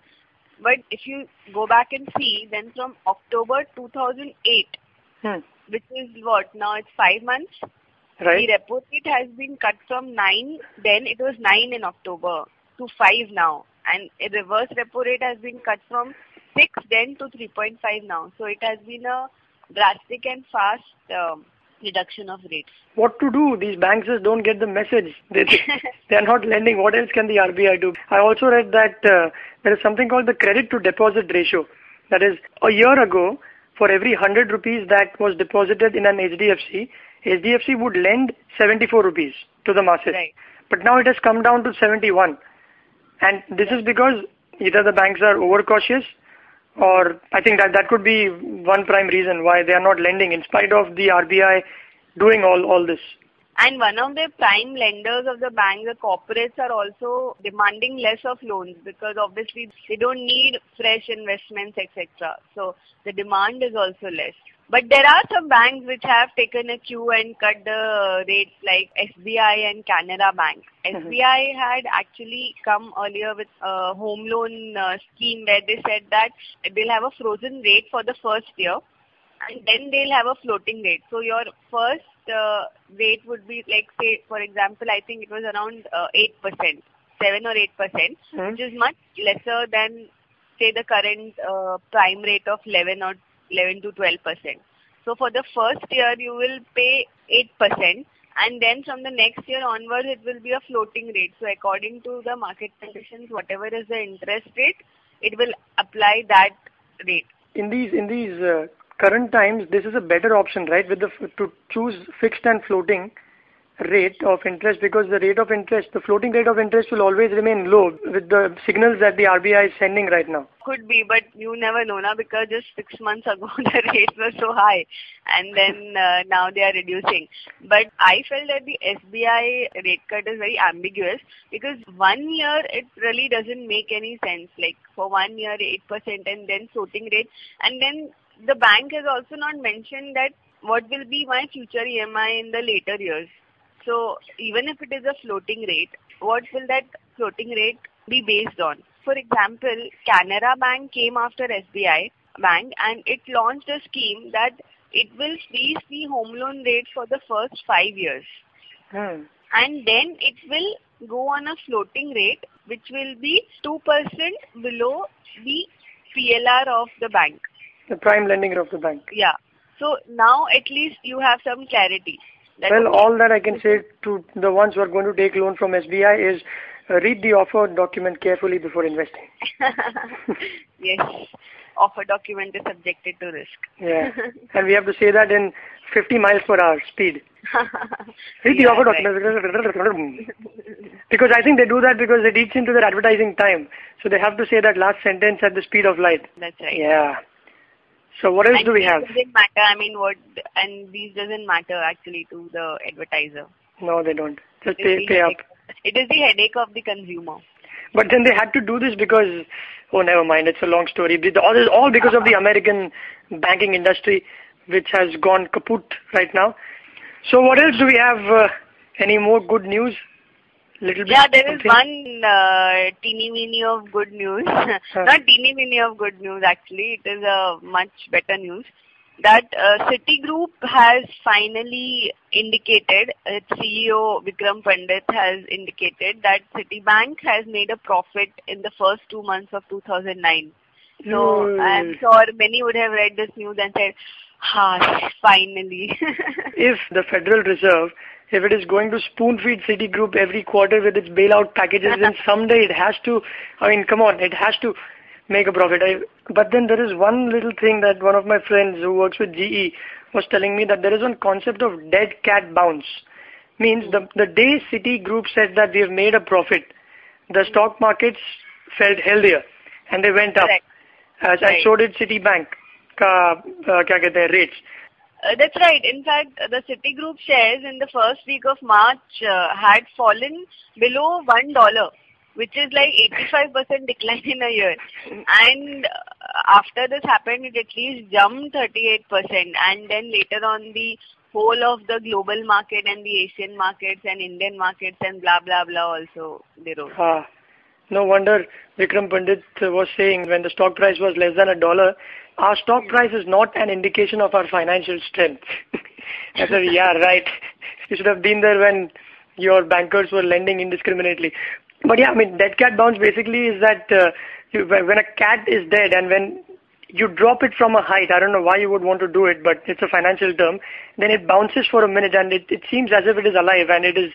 But 0.61 0.79
if 0.89 1.01
you 1.05 1.25
go 1.53 1.67
back 1.67 1.89
and 1.91 2.07
see, 2.17 2.47
then 2.49 2.71
from 2.75 2.95
October 3.05 3.65
2008, 3.75 4.67
Hmm. 5.23 5.39
which 5.69 5.83
is 5.95 6.09
what 6.23 6.53
now 6.53 6.75
it's 6.75 6.87
five 6.95 7.23
months. 7.23 7.53
Right? 8.21 8.47
The 8.47 8.59
repo 8.73 8.81
rate 8.91 9.07
has 9.07 9.27
been 9.37 9.57
cut 9.57 9.75
from 9.87 10.15
nine, 10.15 10.59
then 10.81 11.05
it 11.07 11.19
was 11.19 11.35
nine 11.39 11.73
in 11.73 11.83
October 11.83 12.45
to 12.77 12.87
five 12.97 13.29
now, 13.31 13.65
and 13.93 14.09
a 14.19 14.29
reverse 14.35 14.69
repo 14.77 15.05
rate 15.05 15.23
has 15.23 15.37
been 15.39 15.59
cut 15.59 15.79
from 15.87 16.13
six 16.55 16.71
then 16.89 17.15
to 17.17 17.25
3.5 17.25 17.77
now. 18.05 18.31
So 18.37 18.45
it 18.45 18.57
has 18.61 18.79
been 18.85 19.05
a 19.05 19.27
drastic 19.73 20.25
and 20.25 20.43
fast 20.51 20.83
um, 21.15 21.45
reduction 21.83 22.29
of 22.29 22.39
rates. 22.49 22.71
What 22.95 23.19
to 23.19 23.29
do? 23.29 23.57
These 23.57 23.77
banks 23.77 24.07
just 24.07 24.23
don't 24.23 24.43
get 24.43 24.59
the 24.59 24.67
message. 24.67 25.13
They, 25.31 25.45
they 26.09 26.15
are 26.15 26.21
not 26.21 26.45
lending. 26.45 26.81
What 26.81 26.95
else 26.95 27.09
can 27.13 27.27
the 27.27 27.37
RBI 27.37 27.81
do? 27.81 27.93
I 28.09 28.17
also 28.19 28.47
read 28.47 28.71
that 28.71 28.97
uh, 29.05 29.29
there 29.63 29.73
is 29.73 29.79
something 29.81 30.09
called 30.09 30.25
the 30.25 30.33
credit 30.33 30.71
to 30.71 30.79
deposit 30.79 31.31
ratio. 31.33 31.65
That 32.09 32.23
is, 32.23 32.37
a 32.63 32.71
year 32.71 33.01
ago, 33.01 33.39
for 33.77 33.91
every 33.91 34.13
100 34.13 34.51
rupees 34.51 34.87
that 34.89 35.19
was 35.19 35.35
deposited 35.37 35.95
in 35.95 36.05
an 36.05 36.17
HDFC, 36.17 36.89
HDFC 37.25 37.79
would 37.79 37.97
lend 37.97 38.33
74 38.57 39.03
rupees 39.03 39.33
to 39.65 39.73
the 39.73 39.83
masses. 39.83 40.13
Right. 40.13 40.33
But 40.69 40.83
now 40.83 40.97
it 40.97 41.05
has 41.05 41.17
come 41.21 41.41
down 41.41 41.63
to 41.63 41.73
71. 41.79 42.37
And 43.21 43.43
this 43.57 43.67
is 43.71 43.83
because 43.83 44.23
either 44.59 44.83
the 44.83 44.91
banks 44.91 45.21
are 45.21 45.41
overcautious 45.41 46.03
or 46.75 47.19
I 47.33 47.41
think 47.41 47.59
that 47.59 47.73
that 47.73 47.87
could 47.89 48.03
be 48.03 48.27
one 48.27 48.85
prime 48.85 49.07
reason 49.07 49.43
why 49.43 49.63
they 49.63 49.73
are 49.73 49.81
not 49.81 49.99
lending 49.99 50.31
in 50.31 50.43
spite 50.43 50.71
of 50.71 50.95
the 50.95 51.07
RBI 51.07 51.63
doing 52.19 52.43
all, 52.43 52.65
all 52.65 52.85
this. 52.85 52.99
And 53.59 53.79
one 53.79 53.97
of 53.97 54.13
the 54.13 54.29
prime 54.37 54.75
lenders 54.75 55.25
of 55.27 55.39
the 55.39 55.49
bank, 55.49 55.87
the 55.87 55.95
corporates 55.95 56.59
are 56.59 56.71
also 56.71 57.35
demanding 57.43 57.97
less 57.97 58.19
of 58.23 58.37
loans 58.43 58.75
because 58.85 59.15
obviously 59.19 59.71
they 59.89 59.95
don't 59.95 60.23
need 60.23 60.59
fresh 60.75 61.09
investments, 61.09 61.75
etc. 61.77 62.37
So 62.53 62.75
the 63.03 63.13
demand 63.13 63.63
is 63.63 63.73
also 63.75 64.13
less. 64.13 64.35
But 64.69 64.83
there 64.89 65.05
are 65.05 65.23
some 65.33 65.47
banks 65.47 65.85
which 65.87 66.03
have 66.03 66.29
taken 66.35 66.69
a 66.69 66.77
cue 66.77 67.09
and 67.11 67.39
cut 67.39 67.63
the 67.63 68.25
rates 68.27 68.51
like 68.65 68.91
SBI 68.99 69.69
and 69.71 69.85
Canara 69.85 70.35
Bank. 70.35 70.63
SBI 70.85 71.55
had 71.55 71.85
actually 71.91 72.53
come 72.65 72.93
earlier 72.99 73.33
with 73.33 73.47
a 73.61 73.93
home 73.93 74.25
loan 74.27 74.75
uh, 74.75 74.97
scheme 75.15 75.45
where 75.45 75.61
they 75.65 75.81
said 75.87 76.03
that 76.11 76.29
they'll 76.75 76.89
have 76.89 77.03
a 77.03 77.11
frozen 77.17 77.61
rate 77.61 77.87
for 77.89 78.03
the 78.03 78.15
first 78.21 78.47
year 78.57 78.77
and 79.49 79.61
then 79.65 79.89
they'll 79.89 80.11
have 80.11 80.25
a 80.25 80.35
floating 80.41 80.81
rate. 80.81 81.01
So 81.09 81.21
your 81.21 81.45
first 81.71 82.03
uh, 82.33 82.63
rate 82.99 83.21
would 83.25 83.47
be 83.47 83.63
like 83.69 83.87
say 84.01 84.21
for 84.27 84.39
example 84.41 84.87
I 84.91 84.99
think 85.07 85.23
it 85.23 85.31
was 85.31 85.43
around 85.43 85.87
uh, 85.93 86.07
8%, 86.43 86.81
7 87.23 87.45
or 87.45 87.53
8%, 87.55 88.17
Hmm. 88.33 88.51
which 88.51 88.59
is 88.59 88.73
much 88.77 88.95
lesser 89.17 89.65
than 89.71 90.09
say 90.59 90.73
the 90.75 90.83
current 90.83 91.35
uh, 91.39 91.77
prime 91.91 92.21
rate 92.21 92.47
of 92.47 92.59
11 92.65 93.01
or 93.01 93.13
11 93.51 93.81
to 93.83 93.91
12%. 93.91 94.17
So 95.05 95.15
for 95.15 95.31
the 95.31 95.43
first 95.55 95.85
year 95.91 96.13
you 96.17 96.33
will 96.35 96.59
pay 96.75 97.07
8% 97.61 98.05
and 98.39 98.61
then 98.61 98.83
from 98.83 99.03
the 99.03 99.11
next 99.11 99.47
year 99.47 99.65
onwards 99.65 100.07
it 100.09 100.19
will 100.25 100.39
be 100.39 100.51
a 100.51 100.59
floating 100.67 101.07
rate. 101.07 101.33
So 101.39 101.47
according 101.47 102.01
to 102.01 102.21
the 102.25 102.35
market 102.35 102.71
conditions, 102.81 103.29
whatever 103.29 103.67
is 103.67 103.87
the 103.87 104.01
interest 104.01 104.49
rate, 104.55 104.77
it 105.21 105.37
will 105.37 105.53
apply 105.77 106.23
that 106.29 106.55
rate. 107.05 107.25
in 107.55 107.69
these 107.69 107.93
in 107.93 108.07
these 108.07 108.39
uh, 108.41 108.67
current 108.99 109.31
times, 109.31 109.63
this 109.71 109.85
is 109.85 109.95
a 109.95 110.01
better 110.01 110.35
option, 110.35 110.65
right? 110.65 110.87
With 110.87 110.99
the 110.99 111.09
to 111.37 111.51
choose 111.69 111.95
fixed 112.19 112.45
and 112.45 112.63
floating 112.65 113.11
rate 113.79 114.21
of 114.25 114.39
interest 114.45 114.81
because 114.81 115.05
the 115.09 115.19
rate 115.19 115.37
of 115.37 115.51
interest, 115.51 115.89
the 115.93 115.99
floating 116.01 116.31
rate 116.31 116.47
of 116.47 116.57
interest 116.57 116.89
will 116.91 117.01
always 117.01 117.31
remain 117.31 117.69
low 117.69 117.91
with 118.05 118.29
the 118.29 118.55
signals 118.65 118.99
that 118.99 119.17
the 119.17 119.23
RBI 119.23 119.67
is 119.67 119.73
sending 119.77 120.07
right 120.07 120.27
now. 120.27 120.47
Could 120.65 120.87
be, 120.87 121.05
but 121.07 121.23
you 121.35 121.55
never 121.55 121.85
know 121.85 121.99
now 121.99 122.15
because 122.15 122.47
just 122.49 122.65
six 122.75 122.93
months 122.99 123.27
ago 123.31 123.47
the 123.57 123.81
rates 123.93 124.13
were 124.17 124.31
so 124.39 124.51
high 124.53 124.85
and 125.27 125.55
then 125.55 125.93
uh, 125.95 126.23
now 126.27 126.49
they 126.49 126.61
are 126.61 126.73
reducing. 126.73 127.27
But 127.69 127.87
I 127.99 128.23
felt 128.27 128.49
that 128.49 128.65
the 128.65 128.79
SBI 128.81 129.83
rate 129.85 130.01
cut 130.09 130.27
is 130.27 130.39
very 130.39 130.59
ambiguous 130.59 131.21
because 131.51 131.77
one 131.95 132.33
year 132.33 132.63
it 132.73 132.85
really 132.97 133.29
doesn't 133.29 133.67
make 133.67 133.91
any 133.91 134.17
sense. 134.25 134.49
Like 134.57 134.77
for 134.95 135.09
one 135.09 135.37
year 135.37 135.55
8% 135.57 136.01
and 136.25 136.49
then 136.49 136.67
floating 136.73 137.09
rate 137.11 137.29
and 137.61 137.79
then 137.81 138.09
the 138.45 138.55
bank 138.55 138.91
has 138.93 139.05
also 139.09 139.35
not 139.35 139.61
mentioned 139.61 140.15
that 140.15 140.31
what 140.61 140.83
will 140.89 141.05
be 141.05 141.25
my 141.27 141.45
future 141.51 141.85
EMI 141.85 142.39
in 142.39 142.51
the 142.51 142.61
later 142.61 143.01
years. 143.01 143.29
So 143.87 144.17
even 144.37 144.67
if 144.67 144.81
it 144.81 144.93
is 144.93 145.05
a 145.05 145.15
floating 145.25 145.61
rate, 145.67 145.91
what 146.19 146.43
will 146.53 146.67
that 146.67 146.83
floating 147.15 147.49
rate 147.49 147.79
be 148.07 148.21
based 148.21 148.59
on? 148.59 148.83
For 149.05 149.13
example, 149.13 149.89
Canara 150.05 150.59
Bank 150.59 150.91
came 150.91 151.15
after 151.15 151.47
SBI 151.47 152.11
Bank 152.41 152.73
and 152.77 153.01
it 153.05 153.21
launched 153.29 153.69
a 153.69 153.79
scheme 153.87 154.31
that 154.33 154.51
it 154.91 155.07
will 155.17 155.37
freeze 155.49 155.77
the 155.89 156.05
home 156.05 156.35
loan 156.35 156.63
rate 156.63 156.87
for 156.93 157.05
the 157.07 157.19
first 157.29 157.63
five 157.65 157.95
years. 157.95 158.25
Hmm. 158.91 159.23
And 159.53 159.87
then 159.87 160.17
it 160.19 160.35
will 160.49 160.75
go 161.07 161.29
on 161.29 161.47
a 161.47 161.55
floating 161.65 162.09
rate 162.09 162.43
which 162.65 162.83
will 162.91 163.15
be 163.21 163.43
2% 163.65 163.79
below 164.61 165.05
the 165.45 165.65
PLR 166.15 166.67
of 166.67 166.89
the 166.99 167.07
bank. 167.07 167.39
The 167.89 167.95
prime 167.95 168.27
lending 168.27 168.51
rate 168.51 168.59
of 168.59 168.69
the 168.69 168.77
bank. 168.77 169.03
Yeah. 169.13 169.37
So 169.79 169.95
now 170.09 170.47
at 170.53 170.69
least 170.69 170.97
you 171.03 171.19
have 171.19 171.39
some 171.45 171.65
clarity. 171.67 172.19
Well, 172.61 172.87
all 172.87 173.17
that 173.17 173.31
I 173.31 173.39
can 173.39 173.59
say 173.61 173.81
to 174.03 174.23
the 174.35 174.51
ones 174.51 174.75
who 174.75 174.81
are 174.81 174.87
going 174.87 175.05
to 175.05 175.13
take 175.13 175.35
loan 175.35 175.55
from 175.55 175.71
SBI 175.71 176.35
is 176.35 176.41
uh, 176.89 176.95
read 176.95 177.21
the 177.21 177.33
offer 177.33 177.67
document 177.67 178.21
carefully 178.21 178.57
before 178.57 178.85
investing. 178.85 179.27
yes, 180.79 180.99
offer 181.77 182.03
document 182.03 182.55
is 182.55 182.61
subjected 182.67 183.15
to 183.19 183.27
risk. 183.27 183.59
Yeah. 183.79 184.09
and 184.53 184.65
we 184.67 184.73
have 184.73 184.85
to 184.85 184.93
say 184.99 185.11
that 185.11 185.31
in 185.31 185.51
50 185.93 186.17
miles 186.17 186.41
per 186.47 186.59
hour 186.59 186.81
speed. 186.91 187.21
Read 188.43 188.57
the 188.57 188.63
Yeah, 188.63 188.69
offer 188.69 188.83
right. 188.83 189.03
document. 189.03 190.29
because 191.09 191.29
I 191.35 191.41
think 191.41 191.57
they 191.59 191.65
do 191.65 191.79
that 191.81 191.97
because 191.97 192.19
it 192.23 192.35
eats 192.37 192.51
into 192.55 192.73
their 192.73 192.83
advertising 192.83 193.35
time. 193.35 193.67
So 194.03 194.09
they 194.09 194.19
have 194.19 194.37
to 194.37 194.45
say 194.45 194.59
that 194.61 194.77
last 194.77 194.97
sentence 195.03 195.39
at 195.43 195.55
the 195.55 195.61
speed 195.61 195.85
of 195.85 195.99
light. 195.99 196.25
That's 196.39 196.59
right. 196.59 196.77
Yeah. 196.77 197.15
So 198.21 198.31
what 198.31 198.47
else 198.47 198.63
do 198.65 198.73
we 198.73 198.83
have? 198.83 199.01
doesn't 199.01 199.33
matter. 199.33 199.61
I 199.69 199.75
mean, 199.75 199.99
what 199.99 200.15
and 200.55 200.91
these 200.91 201.15
doesn't 201.15 201.45
matter 201.45 201.75
actually 201.75 202.27
to 202.31 202.49
the 202.51 202.77
advertiser. 202.87 203.45
No, 203.81 204.01
they 204.03 204.13
don't. 204.13 204.39
Just 204.63 204.77
pay, 204.77 205.05
pay 205.07 205.21
up. 205.21 205.33
It 205.83 205.95
is 205.97 206.07
the 206.09 206.21
headache 206.27 206.55
of 206.55 206.73
the 206.73 206.81
consumer. 206.81 207.37
But 207.93 208.07
then 208.09 208.23
they 208.23 208.33
had 208.33 208.51
to 208.53 208.61
do 208.61 208.79
this 208.79 208.95
because, 208.95 209.45
oh, 209.93 210.01
never 210.01 210.23
mind. 210.23 210.47
It's 210.47 210.61
a 210.61 210.65
long 210.65 210.87
story. 210.87 211.21
All 211.71 211.91
because 211.91 212.15
of 212.15 212.25
the 212.25 212.33
American 212.33 212.91
banking 213.39 213.73
industry, 213.75 214.23
which 214.67 214.87
has 214.91 215.15
gone 215.21 215.47
kaput 215.53 215.83
right 216.13 216.33
now. 216.33 216.55
So 217.29 217.41
what 217.41 217.59
else 217.59 217.75
do 217.77 217.85
we 217.85 217.97
have? 217.97 218.19
Uh, 218.25 218.47
any 218.99 219.17
more 219.17 219.39
good 219.39 219.65
news? 219.65 219.93
Little 220.79 221.05
bit. 221.05 221.11
Yeah, 221.11 221.27
there 221.31 221.55
is 221.55 221.61
something? 221.61 222.21
one 222.21 222.23
uh, 222.23 222.91
teeny 223.01 223.31
weeny 223.31 223.63
of 223.63 223.91
good 223.91 224.11
news. 224.11 224.43
Not 224.45 225.25
teeny 225.25 225.53
weeny 225.55 225.79
of 225.79 225.97
good 225.97 226.21
news 226.21 226.43
actually. 226.45 227.01
It 227.03 227.09
is 227.09 227.23
a 227.23 227.57
much 227.63 227.89
better 228.11 228.37
news 228.37 228.65
that 229.23 229.45
uh, 229.57 229.89
Citigroup 229.89 230.51
has 230.61 231.03
finally 231.23 232.13
indicated, 232.31 233.13
its 233.25 233.47
CEO 233.51 234.23
Vikram 234.23 234.63
Pandit 234.63 235.03
has 235.09 235.43
indicated 235.49 236.21
that 236.23 236.41
Citibank 236.55 237.15
has 237.21 237.45
made 237.47 237.69
a 237.71 237.77
profit 237.77 238.29
in 238.47 238.61
the 238.61 238.71
first 238.77 239.01
two 239.09 239.23
months 239.23 239.49
of 239.53 239.63
2009. 239.69 240.51
So 241.05 241.47
Yay. 241.47 241.59
I'm 241.59 241.95
sure 241.99 242.25
many 242.35 242.63
would 242.63 242.75
have 242.75 242.91
read 242.91 243.15
this 243.15 243.29
news 243.35 243.57
and 243.59 243.71
said, 243.77 243.93
"Ha, 244.39 245.09
finally." 245.21 245.97
if 246.57 246.79
the 246.91 247.03
Federal 247.03 247.43
Reserve, 247.43 247.91
if 248.31 248.43
it 248.43 248.51
is 248.51 248.65
going 248.65 248.91
to 248.91 248.99
spoon 248.99 249.39
feed 249.39 249.61
Citigroup 249.61 250.15
every 250.15 250.43
quarter 250.43 250.81
with 250.81 250.97
its 250.97 251.09
bailout 251.09 251.55
packages, 251.55 251.93
then 251.99 252.13
someday 252.25 252.65
it 252.65 252.73
has 252.73 252.95
to, 253.05 253.21
I 253.61 253.69
mean, 253.69 253.85
come 253.85 254.01
on, 254.01 254.19
it 254.19 254.33
has 254.33 254.55
to 254.61 254.73
make 255.29 255.47
a 255.47 255.53
profit. 255.53 255.81
I, 255.83 255.95
but 256.33 256.49
then 256.51 256.67
there 256.67 256.83
is 256.83 256.97
one 256.97 257.31
little 257.31 257.51
thing 257.59 257.81
that 257.81 258.03
one 258.03 258.15
of 258.15 258.25
my 258.25 258.39
friends 258.39 258.77
who 258.77 258.93
works 258.93 259.19
with 259.19 259.33
GE 259.33 259.73
was 260.13 260.25
telling 260.29 260.55
me 260.55 260.65
that 260.65 260.81
there 260.81 260.93
is 260.93 261.01
one 261.01 261.15
concept 261.15 261.61
of 261.61 261.91
dead 261.91 262.15
cat 262.23 262.53
bounce. 262.53 262.85
Means 263.59 263.85
the, 263.91 264.07
the 264.15 264.27
day 264.27 264.61
Citigroup 264.71 265.25
said 265.33 265.53
that 265.55 265.73
we 265.73 265.79
have 265.79 265.89
made 265.89 266.13
a 266.13 266.19
profit, 266.19 266.63
the 267.29 267.43
stock 267.49 267.81
markets 267.81 268.19
felt 268.77 268.99
healthier 268.99 269.41
and 269.91 270.03
they 270.03 270.11
went 270.11 270.37
up. 270.37 270.47
Correct. 270.47 270.65
As 271.21 271.41
right. 271.41 271.57
I 271.59 271.63
showed 271.63 271.81
it 271.81 271.95
Citibank, 271.95 272.45
uh, 273.01 273.35
uh, 273.67 274.27
rates. 274.31 274.53
Uh, 275.23 275.35
That's 275.37 275.55
right. 275.55 275.83
In 275.83 276.03
fact, 276.03 276.37
uh, 276.43 276.47
the 276.47 276.61
Citigroup 276.69 277.19
shares 277.19 277.63
in 277.63 277.79
the 277.79 277.87
first 277.91 278.21
week 278.27 278.43
of 278.45 278.57
March 278.61 278.99
uh, 279.27 279.55
had 279.55 279.83
fallen 279.95 280.45
below 280.79 281.21
one 281.25 281.53
dollar, 281.53 281.89
which 282.35 282.55
is 282.55 282.71
like 282.71 282.93
85% 283.33 283.87
decline 283.87 284.21
in 284.25 284.41
a 284.43 284.51
year. 284.51 284.75
And 285.27 285.87
after 286.47 286.87
this 286.87 287.01
happened, 287.03 287.45
it 287.45 287.57
at 287.57 287.75
least 287.75 288.11
jumped 288.11 288.55
38%. 288.55 289.01
And 289.67 289.89
then 289.89 290.11
later 290.11 290.45
on, 290.45 290.71
the 290.73 290.97
whole 291.33 291.63
of 291.63 291.79
the 291.87 291.99
global 292.03 292.43
market 292.45 292.85
and 292.85 293.05
the 293.05 293.23
Asian 293.23 293.57
markets 293.57 294.01
and 294.05 294.21
Indian 294.21 294.57
markets 294.57 294.97
and 295.01 295.21
blah 295.21 295.39
blah 295.45 295.65
blah 295.65 295.95
also 295.97 296.43
they 296.63 296.73
rose. 296.77 296.91
Ah, 296.97 297.25
no 297.89 298.03
wonder 298.03 298.45
Vikram 298.77 299.09
Pandit 299.09 299.43
was 299.61 299.87
saying 299.95 300.27
when 300.27 300.43
the 300.43 300.49
stock 300.49 300.75
price 300.75 300.97
was 300.99 301.15
less 301.17 301.35
than 301.35 301.49
a 301.49 301.55
dollar, 301.55 301.95
our 302.37 302.55
stock 302.55 302.87
price 302.87 303.11
is 303.13 303.25
not 303.25 303.55
an 303.55 303.69
indication 303.69 304.21
of 304.21 304.35
our 304.35 304.47
financial 304.47 304.99
strength. 305.07 305.43
I 306.35 306.47
said, 306.47 306.65
yeah, 306.71 306.93
right. 306.93 307.27
You 307.89 307.97
should 307.97 308.05
have 308.05 308.21
been 308.21 308.41
there 308.41 308.59
when 308.59 308.91
your 309.37 309.63
bankers 309.63 310.11
were 310.11 310.23
lending 310.23 310.59
indiscriminately. 310.59 311.33
But 311.83 311.99
yeah, 311.99 312.11
I 312.11 312.15
mean, 312.15 312.37
dead 312.37 312.57
cat 312.57 312.77
bounce 312.77 312.97
basically 312.97 313.47
is 313.47 313.61
that 313.61 313.91
uh, 313.91 314.11
you, 314.51 314.65
when 314.67 314.97
a 314.97 315.03
cat 315.17 315.47
is 315.47 315.69
dead 315.69 315.93
and 315.93 316.09
when 316.09 316.43
you 316.89 317.07
drop 317.07 317.43
it 317.43 317.53
from 317.57 317.75
a 317.75 317.81
height, 317.81 318.11
I 318.11 318.19
don't 318.19 318.31
know 318.31 318.41
why 318.41 318.57
you 318.57 318.69
would 318.69 318.83
want 318.83 318.99
to 319.01 319.07
do 319.07 319.25
it, 319.25 319.43
but 319.43 319.61
it's 319.65 319.81
a 319.81 319.87
financial 319.87 320.33
term, 320.33 320.59
then 320.97 321.11
it 321.11 321.27
bounces 321.27 321.67
for 321.69 321.83
a 321.83 321.87
minute 321.87 322.15
and 322.15 322.31
it, 322.31 322.45
it 322.49 322.63
seems 322.69 322.91
as 322.91 323.03
if 323.05 323.17
it 323.17 323.25
is 323.25 323.35
alive 323.35 323.69
and 323.69 323.85
it 323.85 323.97
is 323.97 324.11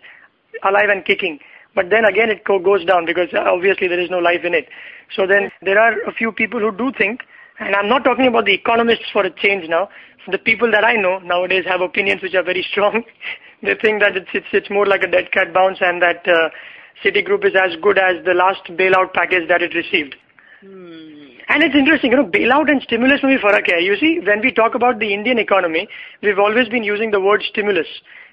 alive 0.64 0.88
and 0.88 1.04
kicking. 1.04 1.38
But 1.74 1.90
then 1.90 2.04
again, 2.04 2.30
it 2.30 2.44
goes 2.44 2.84
down 2.84 3.06
because 3.06 3.28
uh, 3.32 3.40
obviously 3.40 3.88
there 3.88 4.00
is 4.00 4.10
no 4.10 4.18
life 4.18 4.44
in 4.44 4.54
it. 4.54 4.68
So 5.14 5.26
then 5.26 5.50
there 5.62 5.78
are 5.78 5.92
a 6.06 6.12
few 6.12 6.32
people 6.32 6.60
who 6.60 6.72
do 6.72 6.92
think, 6.96 7.20
and 7.58 7.74
I'm 7.74 7.88
not 7.88 8.04
talking 8.04 8.26
about 8.26 8.44
the 8.44 8.54
economists 8.54 9.10
for 9.12 9.24
a 9.24 9.30
change 9.30 9.68
now. 9.68 9.88
The 10.30 10.38
people 10.38 10.70
that 10.70 10.84
I 10.84 10.94
know 10.94 11.18
nowadays 11.18 11.64
have 11.66 11.80
opinions 11.80 12.22
which 12.22 12.34
are 12.34 12.44
very 12.44 12.64
strong. 12.70 13.04
they 13.62 13.74
think 13.74 14.00
that 14.00 14.16
it's, 14.16 14.30
it's, 14.34 14.46
it's 14.52 14.70
more 14.70 14.86
like 14.86 15.02
a 15.02 15.10
dead 15.10 15.32
cat 15.32 15.52
bounce 15.52 15.78
and 15.80 16.02
that 16.02 16.26
uh, 16.28 16.50
Citigroup 17.04 17.44
is 17.44 17.54
as 17.56 17.74
good 17.82 17.98
as 17.98 18.24
the 18.24 18.34
last 18.34 18.64
bailout 18.70 19.12
package 19.12 19.48
that 19.48 19.62
it 19.62 19.74
received. 19.74 20.14
Hmm. 20.60 21.12
And 21.48 21.62
it's 21.62 21.74
interesting, 21.74 22.12
you 22.12 22.16
know, 22.16 22.24
bailout 22.24 22.70
and 22.70 22.80
stimulus 22.82 23.20
may 23.22 23.36
be 23.36 23.40
for 23.40 23.52
a 23.52 23.62
care. 23.62 23.80
You 23.80 23.96
see, 23.96 24.20
when 24.24 24.40
we 24.40 24.52
talk 24.52 24.74
about 24.74 25.00
the 25.00 25.12
Indian 25.12 25.38
economy, 25.38 25.88
we've 26.22 26.38
always 26.38 26.68
been 26.68 26.84
using 26.84 27.10
the 27.10 27.20
word 27.20 27.42
stimulus. 27.42 27.86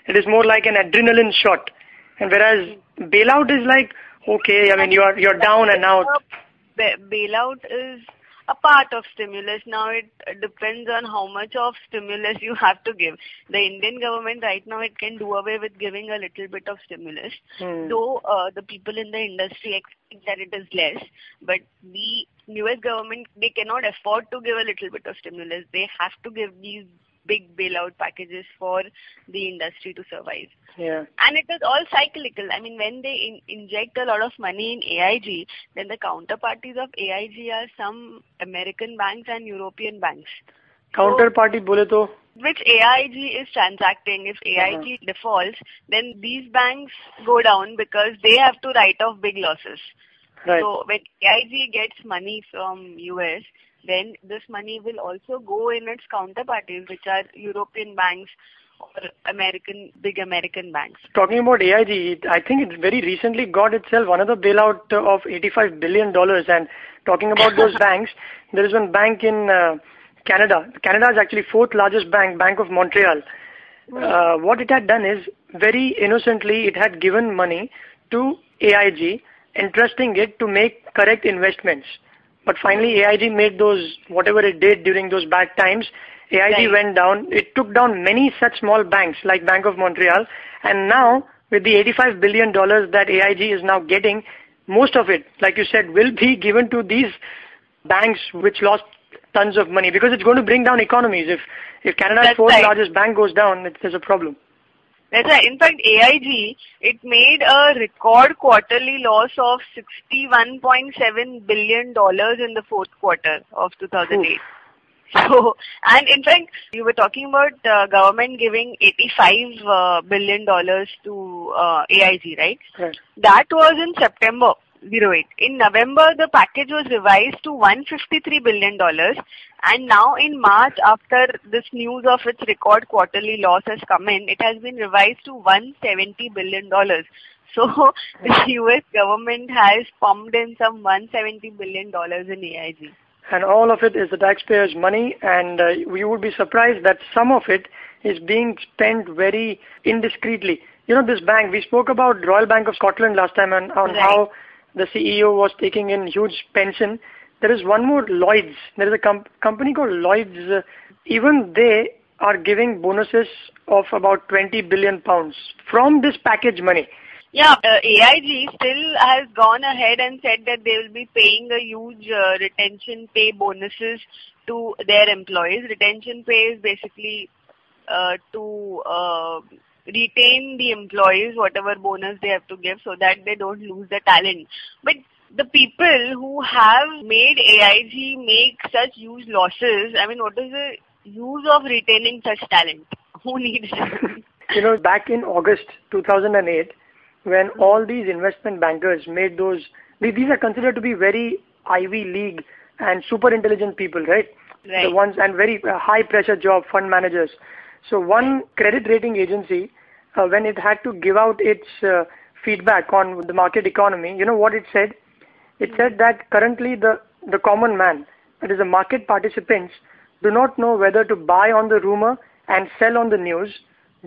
It 0.08 0.16
is 0.16 0.26
more 0.28 0.46
like 0.46 0.66
an 0.66 0.76
adrenaline 0.76 1.34
shot. 1.34 1.72
And 2.20 2.32
whereas 2.32 2.78
bailout 3.00 3.50
is 3.52 3.66
like, 3.66 3.94
okay, 4.28 4.72
I 4.72 4.76
mean, 4.76 4.92
you're, 4.92 5.18
you're 5.18 5.38
down 5.40 5.70
and 5.70 5.82
now, 5.82 6.04
Ba- 6.76 6.98
bailout 7.12 7.64
is 7.66 8.02
a 8.50 8.56
part 8.56 8.88
of 8.94 9.04
stimulus. 9.14 9.62
Now 9.68 9.90
it 9.90 10.10
depends 10.42 10.90
on 10.90 11.06
how 11.06 11.28
much 11.32 11.56
of 11.56 11.76
stimulus 11.88 12.38
you 12.42 12.56
have 12.56 12.84
to 12.86 12.94
give. 12.94 13.16
The 13.50 13.60
Indian 13.60 14.00
government 14.00 14.42
right 14.44 14.66
now 14.66 14.80
it 14.80 14.98
can 14.98 15.18
do 15.18 15.34
away 15.36 15.60
with 15.60 15.78
giving 15.78 16.10
a 16.10 16.18
little 16.18 16.48
bit 16.48 16.68
of 16.68 16.78
stimulus, 16.86 17.34
Hmm. 17.60 17.90
though 17.90 18.18
uh, 18.26 18.50
the 18.56 18.64
people 18.64 18.98
in 18.98 19.12
the 19.12 19.20
industry 19.20 19.76
expect 19.76 20.26
that 20.26 20.40
it 20.40 20.54
is 20.54 20.68
less. 20.74 21.04
But 21.42 21.60
the 21.84 22.28
US 22.48 22.80
government 22.82 23.28
they 23.40 23.50
cannot 23.50 23.86
afford 23.86 24.32
to 24.32 24.42
give 24.42 24.58
a 24.58 24.66
little 24.72 24.90
bit 24.90 25.06
of 25.06 25.16
stimulus. 25.18 25.66
They 25.72 25.88
have 26.00 26.14
to 26.24 26.32
give 26.32 26.60
these 26.62 26.86
big 27.27 27.57
bailout 27.57 27.97
packages 27.99 28.45
for 28.59 28.83
the 29.29 29.49
industry 29.49 29.95
to 29.95 30.05
survive. 30.11 30.49
yeah. 30.77 31.05
And 31.19 31.37
it 31.37 31.47
is 31.49 31.61
all 31.63 31.85
cyclical. 31.91 32.51
I 32.53 32.61
mean, 32.61 32.77
when 32.77 33.03
they 33.03 33.15
in, 33.15 33.41
inject 33.49 33.97
a 33.99 34.05
lot 34.05 34.23
of 34.23 34.33
money 34.39 34.73
in 34.75 34.83
AIG, 34.83 35.47
then 35.75 35.89
the 35.89 35.97
counterparties 35.97 36.77
of 36.77 36.91
AIG 36.99 37.49
are 37.53 37.67
some 37.77 38.23
American 38.41 38.97
banks 38.97 39.29
and 39.29 39.47
European 39.47 40.01
banks. 40.01 40.31
Counterparty 40.95 41.61
बोले 41.65 41.85
तो 41.95 42.09
Which 42.37 42.61
AIG 42.67 43.17
is 43.41 43.49
transacting. 43.53 44.27
If 44.27 44.39
AIG 44.45 45.07
defaults, 45.07 45.59
then 45.89 46.15
these 46.21 46.51
banks 46.53 46.93
go 47.25 47.41
down 47.43 47.77
because 47.77 48.17
they 48.25 48.37
have 48.37 48.61
to 48.63 48.69
write 48.71 49.01
off 49.01 49.21
big 49.21 49.37
losses. 49.37 49.81
right. 50.47 50.61
So 50.61 50.83
when 50.87 50.99
AIG 51.23 51.73
gets 51.73 52.05
money 52.05 52.43
from 52.51 52.97
US, 52.99 53.43
then 53.86 54.14
this 54.24 54.42
money 54.50 54.80
will 54.80 55.00
also 55.00 55.40
go 55.40 55.70
in 55.70 55.88
its 55.88 56.04
counterparties, 56.14 56.90
which 56.90 57.08
are 57.08 57.24
European 57.34 57.96
banks 57.96 58.32
or 58.80 59.10
American, 59.26 59.92
big 60.02 60.20
American 60.20 60.72
banks. 60.72 61.00
Talking 61.14 61.40
about 61.40 61.62
AIG, 61.62 62.26
I 62.30 62.40
think 62.40 62.72
it 62.72 62.80
very 62.80 63.02
recently 63.02 63.46
got 63.46 63.74
itself 63.74 64.08
another 64.12 64.36
bailout 64.36 64.92
of 64.94 65.22
85 65.28 65.80
billion 65.80 66.12
dollars. 66.14 66.46
And 66.48 66.68
talking 67.06 67.32
about 67.32 67.56
those 67.56 67.76
banks, 67.80 68.12
there 68.54 68.66
is 68.66 68.74
one 68.74 68.92
bank 68.92 69.24
in 69.24 69.50
uh, 69.50 69.78
Canada. 70.26 70.72
Canada 70.84 71.10
is 71.12 71.18
actually 71.20 71.44
fourth 71.52 71.74
largest 71.74 72.12
bank, 72.12 72.38
Bank 72.38 72.60
of 72.60 72.70
Montreal. 72.70 73.22
Uh, 73.96 74.38
what 74.38 74.62
it 74.62 74.70
had 74.70 74.88
done 74.88 75.04
is 75.04 75.26
very 75.54 75.96
innocently, 76.00 76.66
it 76.68 76.78
had 76.78 77.02
given 77.02 77.36
money 77.36 77.72
to 78.12 78.36
AIG, 78.62 79.22
entrusting 79.56 80.16
it 80.16 80.38
to 80.40 80.48
make 80.48 80.94
correct 80.94 81.26
investments. 81.26 81.88
But 82.46 82.58
finally, 82.62 83.04
AIG 83.04 83.32
made 83.32 83.60
those 83.60 83.98
whatever 84.08 84.40
it 84.40 84.60
did 84.60 84.84
during 84.84 85.10
those 85.10 85.26
bad 85.26 85.50
times. 85.58 85.88
AIG 86.32 86.58
Right. 86.68 86.72
went 86.72 86.96
down. 86.96 87.28
It 87.32 87.56
took 87.56 87.74
down 87.74 88.04
many 88.04 88.34
such 88.40 88.60
small 88.60 88.84
banks 88.84 89.18
like 89.24 89.46
Bank 89.46 89.66
of 89.66 89.78
Montreal, 89.78 90.26
and 90.64 90.88
now 90.88 91.26
with 91.50 91.64
the 91.64 91.76
85 91.76 92.20
billion 92.22 92.52
dollars 92.52 92.90
that 92.92 93.10
AIG 93.10 93.42
is 93.52 93.64
now 93.64 93.80
getting, 93.80 94.24
most 94.68 94.96
of 94.96 95.10
it, 95.10 95.26
like 95.42 95.58
you 95.58 95.66
said, 95.66 95.90
will 95.90 96.12
be 96.12 96.36
given 96.48 96.70
to 96.70 96.84
these 96.84 97.12
banks 97.86 98.20
which 98.34 98.62
lost 98.62 98.84
tons 99.34 99.58
of 99.58 99.70
money 99.70 99.90
because 99.92 100.12
it's 100.14 100.24
going 100.24 100.36
to 100.38 100.44
bring 100.44 100.64
down 100.64 100.80
economies. 100.80 101.28
If 101.28 101.40
if 101.84 101.96
Canada's 101.98 102.26
That's 102.26 102.38
fourth 102.38 102.52
right. 102.54 102.64
largest 102.64 102.94
bank 102.94 103.16
goes 103.16 103.34
down, 103.34 103.66
it, 103.66 103.78
there's 103.82 103.94
a 103.94 104.00
problem. 104.00 104.36
That's 105.12 105.28
right. 105.28 105.44
In 105.44 105.58
fact, 105.58 105.82
AIG, 105.84 106.56
it 106.82 107.04
made 107.04 107.42
a 107.42 107.80
record 107.80 108.38
quarterly 108.38 109.00
loss 109.00 109.32
of 109.38 109.60
$61.7 110.14 111.48
billion 111.48 111.88
in 111.88 112.54
the 112.54 112.64
fourth 112.70 112.90
quarter 113.00 113.40
of 113.54 113.72
2008. 113.80 114.38
So, 115.12 115.56
and 115.86 116.08
in 116.08 116.22
fact, 116.22 116.52
you 116.72 116.86
were 116.86 116.94
talking 116.94 117.30
about 117.30 117.54
uh, 117.66 117.88
government 117.88 118.40
giving 118.40 118.76
85 118.80 119.36
uh, 119.66 120.02
billion 120.08 120.46
dollars 120.46 120.88
to 121.04 121.52
uh, 121.58 121.84
AIG, 121.90 122.38
right? 122.38 122.60
Right. 122.78 122.98
That 123.18 123.46
was 123.52 123.74
in 123.74 123.94
September. 124.00 124.54
08. 124.84 125.26
In 125.38 125.58
November, 125.58 126.08
the 126.18 126.28
package 126.32 126.70
was 126.70 126.86
revised 126.90 127.44
to 127.44 127.52
153 127.52 128.40
billion 128.40 128.78
dollars, 128.78 129.18
and 129.64 129.86
now 129.88 130.16
in 130.16 130.40
March, 130.40 130.78
after 130.86 131.28
this 131.52 131.66
news 131.74 132.06
of 132.08 132.20
its 132.26 132.42
record 132.48 132.88
quarterly 132.88 133.38
loss 133.42 133.62
has 133.68 133.80
come 133.88 134.08
in, 134.10 134.28
it 134.30 134.42
has 134.42 134.58
been 134.62 134.76
revised 134.76 135.24
to 135.26 135.34
170 135.34 136.30
billion 136.30 136.70
dollars. 136.70 137.06
So 137.56 137.66
the 138.24 138.44
U.S. 138.48 138.84
government 138.94 139.50
has 139.50 139.84
pumped 140.00 140.36
in 140.36 140.56
some 140.60 140.84
170 140.84 141.50
billion 141.58 141.90
dollars 141.90 142.28
in 142.30 142.44
AIG. 142.44 142.92
And 143.32 143.44
all 143.44 143.72
of 143.72 143.80
it 143.82 143.96
is 143.96 144.12
the 144.12 144.18
taxpayers' 144.18 144.76
money, 144.76 145.18
and 145.24 145.60
uh, 145.60 145.66
we 145.88 146.04
would 146.04 146.22
be 146.22 146.32
surprised 146.38 146.86
that 146.86 147.00
some 147.12 147.32
of 147.32 147.44
it 147.48 147.68
is 148.04 148.20
being 148.20 148.56
spent 148.62 149.10
very 149.10 149.60
indiscreetly. 149.84 150.60
You 150.86 150.94
know, 150.96 151.06
this 151.06 151.22
bank, 151.22 151.52
we 151.52 151.62
spoke 151.62 151.90
about 151.90 152.24
Royal 152.26 152.46
Bank 152.46 152.68
of 152.68 152.76
Scotland 152.76 153.16
last 153.16 153.34
time 153.36 153.52
and 153.52 153.72
on 153.72 153.94
Right. 153.94 154.00
how 154.00 154.30
the 154.76 154.86
CEO 154.94 155.36
was 155.36 155.52
taking 155.60 155.90
in 155.90 156.08
huge 156.08 156.46
pension. 156.54 157.00
There 157.42 157.52
is 157.52 157.64
one 157.64 157.86
more, 157.86 158.06
Lloyd's. 158.08 158.56
There 158.78 158.88
is 158.88 158.94
a 158.94 158.98
com- 158.98 159.26
company 159.42 159.74
called 159.74 159.92
Lloyd's. 159.92 160.66
Even 161.06 161.54
they 161.56 161.92
are 162.20 162.38
giving 162.38 162.82
bonuses 162.82 163.28
of 163.68 163.86
about 163.94 164.28
20 164.30 164.62
billion 164.64 165.02
pounds 165.02 165.36
from 165.70 166.02
this 166.02 166.18
package 166.24 166.62
money. 166.62 166.88
Yeah, 167.32 167.54
uh, 167.64 167.80
AIG 167.84 168.50
still 168.56 168.84
has 168.98 169.28
gone 169.36 169.64
ahead 169.64 170.00
and 170.00 170.20
said 170.22 170.40
that 170.48 170.64
they 170.66 170.78
will 170.82 170.92
be 170.92 171.08
paying 171.14 171.50
a 171.52 171.64
huge 171.64 172.10
uh, 172.10 172.40
retention 172.40 173.08
pay 173.14 173.32
bonuses 173.32 174.00
to 174.48 174.76
their 174.88 175.08
employees. 175.08 175.64
Retention 175.70 176.24
pay 176.24 176.54
is 176.54 176.62
basically 176.62 177.30
uh, 177.88 178.18
to 178.34 178.82
uh, 178.86 179.42
retain 179.94 180.58
the 180.58 180.72
employees, 180.72 181.36
whatever 181.36 181.76
bonus 181.76 182.18
they 182.22 182.30
have 182.30 182.48
to 182.48 182.58
give, 182.58 182.80
so 182.84 182.96
that 183.00 183.18
they 183.26 183.36
don't 183.36 183.62
lose 183.62 183.90
the 183.90 184.02
talent. 184.06 184.48
But 184.84 184.96
the 185.36 185.46
people 185.46 186.14
who 186.14 186.42
have 186.42 187.04
made 187.04 187.38
AIG 187.38 188.18
make 188.20 188.58
such 188.72 188.96
huge 188.96 189.26
losses, 189.28 189.96
I 190.00 190.08
mean, 190.08 190.20
what 190.20 190.38
is 190.38 190.52
the 190.52 190.78
use 191.04 191.48
of 191.52 191.64
retaining 191.64 192.22
such 192.24 192.40
talent? 192.50 192.86
Who 193.24 193.40
needs 193.40 193.68
it? 193.72 194.24
You 194.56 194.64
know, 194.64 194.78
back 194.78 195.12
in 195.12 195.24
August 195.24 195.66
2008, 195.92 196.72
when 197.24 197.50
all 197.60 197.86
these 197.86 198.08
investment 198.10 198.60
bankers 198.60 199.04
made 199.08 199.38
those, 199.38 199.60
these 200.02 200.28
are 200.28 200.38
considered 200.38 200.74
to 200.74 200.82
be 200.82 200.94
very 200.94 201.38
Ivy 201.68 202.06
League 202.06 202.44
and 202.80 203.04
super 203.08 203.32
intelligent 203.32 203.78
people, 203.78 204.04
right? 204.08 204.26
Right. 204.68 204.88
The 204.88 204.92
ones 204.92 205.18
and 205.20 205.36
very 205.36 205.64
uh, 205.64 205.78
high 205.78 206.02
pressure 206.02 206.36
job 206.36 206.64
fund 206.72 206.90
managers. 206.90 207.30
So 207.90 208.00
one 208.00 208.44
credit 208.58 208.88
rating 208.90 209.18
agency, 209.18 209.72
when 210.16 210.46
it 210.46 210.58
had 210.58 210.84
to 210.84 210.94
give 210.94 211.18
out 211.18 211.38
its 211.40 211.68
uh, 211.84 212.04
feedback 212.44 212.92
on 212.94 213.26
the 213.28 213.34
market 213.34 213.68
economy, 213.68 214.16
you 214.18 214.26
know 214.26 214.36
what 214.36 214.54
it 214.54 214.64
said? 214.72 214.94
It 215.60 215.72
said 215.78 215.98
that 216.00 216.30
currently 216.30 216.76
the, 216.76 217.00
the 217.30 217.40
common 217.40 217.78
man, 217.78 218.06
that 218.42 218.52
is 218.52 218.58
the 218.58 218.66
market 218.66 219.08
participants, 219.08 219.74
do 220.24 220.32
not 220.32 220.58
know 220.58 220.76
whether 220.76 221.04
to 221.04 221.16
buy 221.16 221.52
on 221.52 221.70
the 221.70 221.80
rumor 221.80 222.18
and 222.48 222.70
sell 222.80 222.98
on 222.98 223.10
the 223.10 223.18
news, 223.18 223.50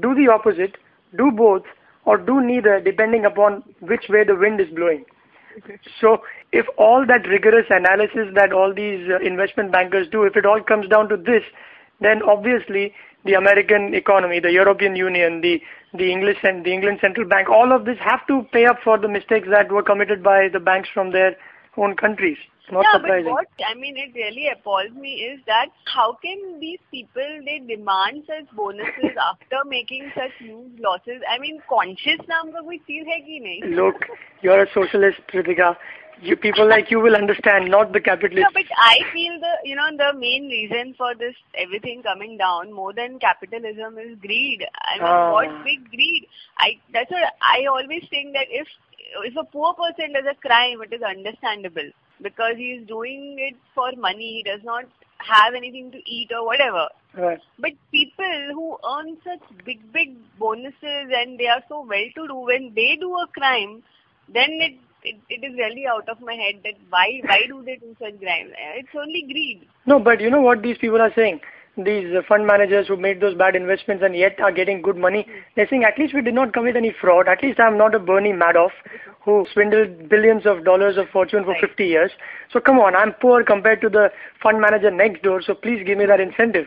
do 0.00 0.14
the 0.14 0.30
opposite, 0.32 0.76
do 1.16 1.30
both, 1.30 1.62
or 2.04 2.18
do 2.18 2.40
neither 2.40 2.80
depending 2.80 3.25
upon 3.25 3.62
which 3.80 4.06
way 4.09 4.25
the 4.25 4.35
wind 4.35 4.61
is 4.61 4.68
blowing. 4.75 5.04
So 6.00 6.23
if 6.50 6.66
all 6.78 7.04
that 7.06 7.28
rigorous 7.28 7.66
analysis 7.71 8.35
that 8.35 8.52
all 8.52 8.73
these 8.75 9.09
uh, 9.11 9.18
investment 9.21 9.71
bankers 9.71 10.09
do, 10.11 10.25
if 10.25 10.37
it 10.37 10.47
all 10.47 10.62
comes 10.62 10.88
down 10.88 11.09
to 11.11 11.16
this, 11.16 11.42
then 12.00 12.23
obviously 12.23 12.94
the 13.25 13.34
American 13.34 13.94
economy, 13.94 14.39
the 14.39 14.51
European 14.51 14.96
Union, 14.96 15.42
the 15.42 15.62
the 15.94 16.12
English 16.12 16.38
and 16.44 16.66
the 16.66 16.74
England 16.74 17.00
Central 17.01 17.27
Bank, 17.27 17.50
all 17.50 17.72
of 17.72 17.86
this 17.86 17.98
have 18.00 18.25
to 18.27 18.46
pay 18.51 18.66
up 18.66 18.77
for 18.84 18.98
the 18.98 19.08
mistakes 19.08 19.48
that 19.50 19.72
were 19.72 19.84
committed 19.84 20.22
by 20.22 20.50
the 20.51 20.60
banks 20.60 20.89
from 20.94 21.12
their 21.12 21.36
own 21.77 21.96
countries. 21.96 22.38
Not 22.70 22.84
yeah, 22.84 23.00
surprising. 23.00 23.25
but 23.25 23.32
what 23.32 23.48
I 23.66 23.74
mean, 23.75 23.96
it 23.96 24.12
really 24.13 24.50
appalls 24.51 24.92
me 24.92 25.13
is 25.24 25.39
that 25.48 25.68
how 25.86 26.18
can 26.22 26.60
these 26.60 26.80
people 26.92 27.24
they 27.46 27.60
demand 27.60 28.24
such 28.27 28.54
bonuses 28.56 29.16
after 29.32 29.63
making 29.66 30.12
such 30.13 30.32
huge 30.39 30.77
losses? 30.80 31.22
I 31.32 31.39
mean, 31.39 31.62
conscious 31.70 32.20
नाम 32.27 32.51
का 32.51 32.62
कोई 32.68 32.77
चीज 32.89 33.08
है 33.08 33.20
कि 33.24 33.39
नहीं? 33.46 33.75
Look, 33.75 34.04
you're 34.42 34.62
a 34.62 34.68
socialist, 34.74 35.22
Ritika. 35.34 35.77
You 36.23 36.37
people 36.37 36.69
like 36.69 36.91
you 36.91 37.00
will 37.00 37.17
understand, 37.17 37.69
not 37.69 37.93
the 37.93 38.00
No, 38.00 38.47
but 38.55 38.64
I 38.79 38.99
feel 39.12 39.41
the 39.41 39.55
you 39.64 39.75
know 39.75 39.88
the 39.97 40.17
main 40.17 40.49
reason 40.49 40.95
for 40.97 41.15
this 41.17 41.35
everything 41.54 42.02
coming 42.02 42.39
down 42.39 42.73
more 42.73 42.93
than 42.93 43.19
capitalism 43.19 43.99
is 43.99 44.17
greed. 44.21 44.65
I 44.93 44.99
mean, 44.99 45.08
Ah. 45.08 45.32
what 45.32 45.65
big 45.65 45.91
greed? 45.91 46.28
I 46.58 46.78
that's 46.93 47.11
what 47.11 47.35
I 47.41 47.67
always 47.67 48.06
think 48.08 48.35
that 48.35 48.47
if 48.50 48.69
if 49.25 49.37
a 49.37 49.45
poor 49.45 49.75
person 49.75 50.13
does 50.13 50.30
a 50.30 50.37
crime, 50.47 50.80
it 50.82 50.93
is 50.95 51.02
understandable 51.02 51.91
because 52.23 52.56
he 52.56 52.73
is 52.75 52.87
doing 52.87 53.37
it 53.39 53.56
for 53.75 53.91
money. 53.97 54.32
He 54.39 54.43
does 54.45 54.63
not 54.63 54.85
have 55.19 55.54
anything 55.54 55.91
to 55.93 55.99
eat 56.11 56.30
or 56.32 56.45
whatever. 56.47 56.87
Right. 57.15 57.41
But 57.58 57.73
people 57.91 58.47
who 58.52 58.78
earn 58.93 59.17
such 59.25 59.43
big, 59.65 59.80
big 59.93 60.17
bonuses 60.39 61.13
and 61.17 61.39
they 61.39 61.47
are 61.49 61.63
so 61.69 61.85
well 61.89 62.08
to 62.15 62.28
do, 62.28 62.35
when 62.35 62.73
they 62.75 62.97
do 62.97 63.13
a 63.17 63.26
crime, 63.39 63.82
then 64.28 64.50
it, 64.69 64.75
it, 65.04 65.17
it 65.28 65.45
is 65.45 65.54
really 65.56 65.84
out 65.86 66.08
of 66.08 66.21
my 66.21 66.34
head 66.34 66.56
that 66.65 66.75
why, 66.91 67.21
why 67.25 67.41
do 67.49 67.62
they 67.65 67.76
do 67.76 67.95
such 67.99 68.19
crimes? 68.21 68.52
It's 68.76 68.88
only 68.97 69.23
greed. 69.23 69.69
No, 69.86 69.99
but 69.99 70.21
you 70.21 70.30
know 70.30 70.41
what 70.41 70.62
these 70.62 70.78
people 70.78 71.00
are 71.00 71.12
saying? 71.15 71.41
These 71.76 72.15
uh, 72.15 72.21
fund 72.28 72.47
managers 72.47 72.86
who 72.88 72.97
made 72.99 73.21
those 73.21 73.34
bad 73.34 73.56
investments 73.56 74.02
and 74.04 74.15
yet 74.15 74.38
are 74.41 74.52
getting 74.52 74.82
good 74.82 74.97
money, 74.97 75.26
they're 75.56 75.67
saying 75.69 75.84
at 75.84 75.99
least 75.99 76.15
we 76.15 76.21
did 76.21 76.34
not 76.34 76.52
commit 76.52 76.76
any 76.76 76.95
fraud. 77.00 77.28
At 77.28 77.43
least 77.43 77.58
I'm 77.58 77.78
not 77.78 77.95
a 77.95 77.99
Bernie 77.99 78.32
Madoff 78.32 78.73
who 79.25 79.47
swindled 79.52 80.08
billions 80.08 80.45
of 80.47 80.65
dollars 80.65 80.97
of 80.99 81.08
fortune 81.08 81.45
for 81.45 81.52
Right. 81.52 81.60
50 81.60 81.84
years. 81.84 82.10
So 82.52 82.60
come 82.60 82.78
on, 82.78 82.95
I'm 82.95 83.12
poor 83.15 83.43
compared 83.43 83.80
to 83.82 83.88
the 83.88 84.10
fund 84.43 84.60
manager 84.60 84.91
next 84.91 85.23
door, 85.23 85.41
so 85.41 85.54
please 85.54 85.82
give 85.86 85.97
me 85.97 86.06
that 86.06 86.21
incentive. 86.21 86.67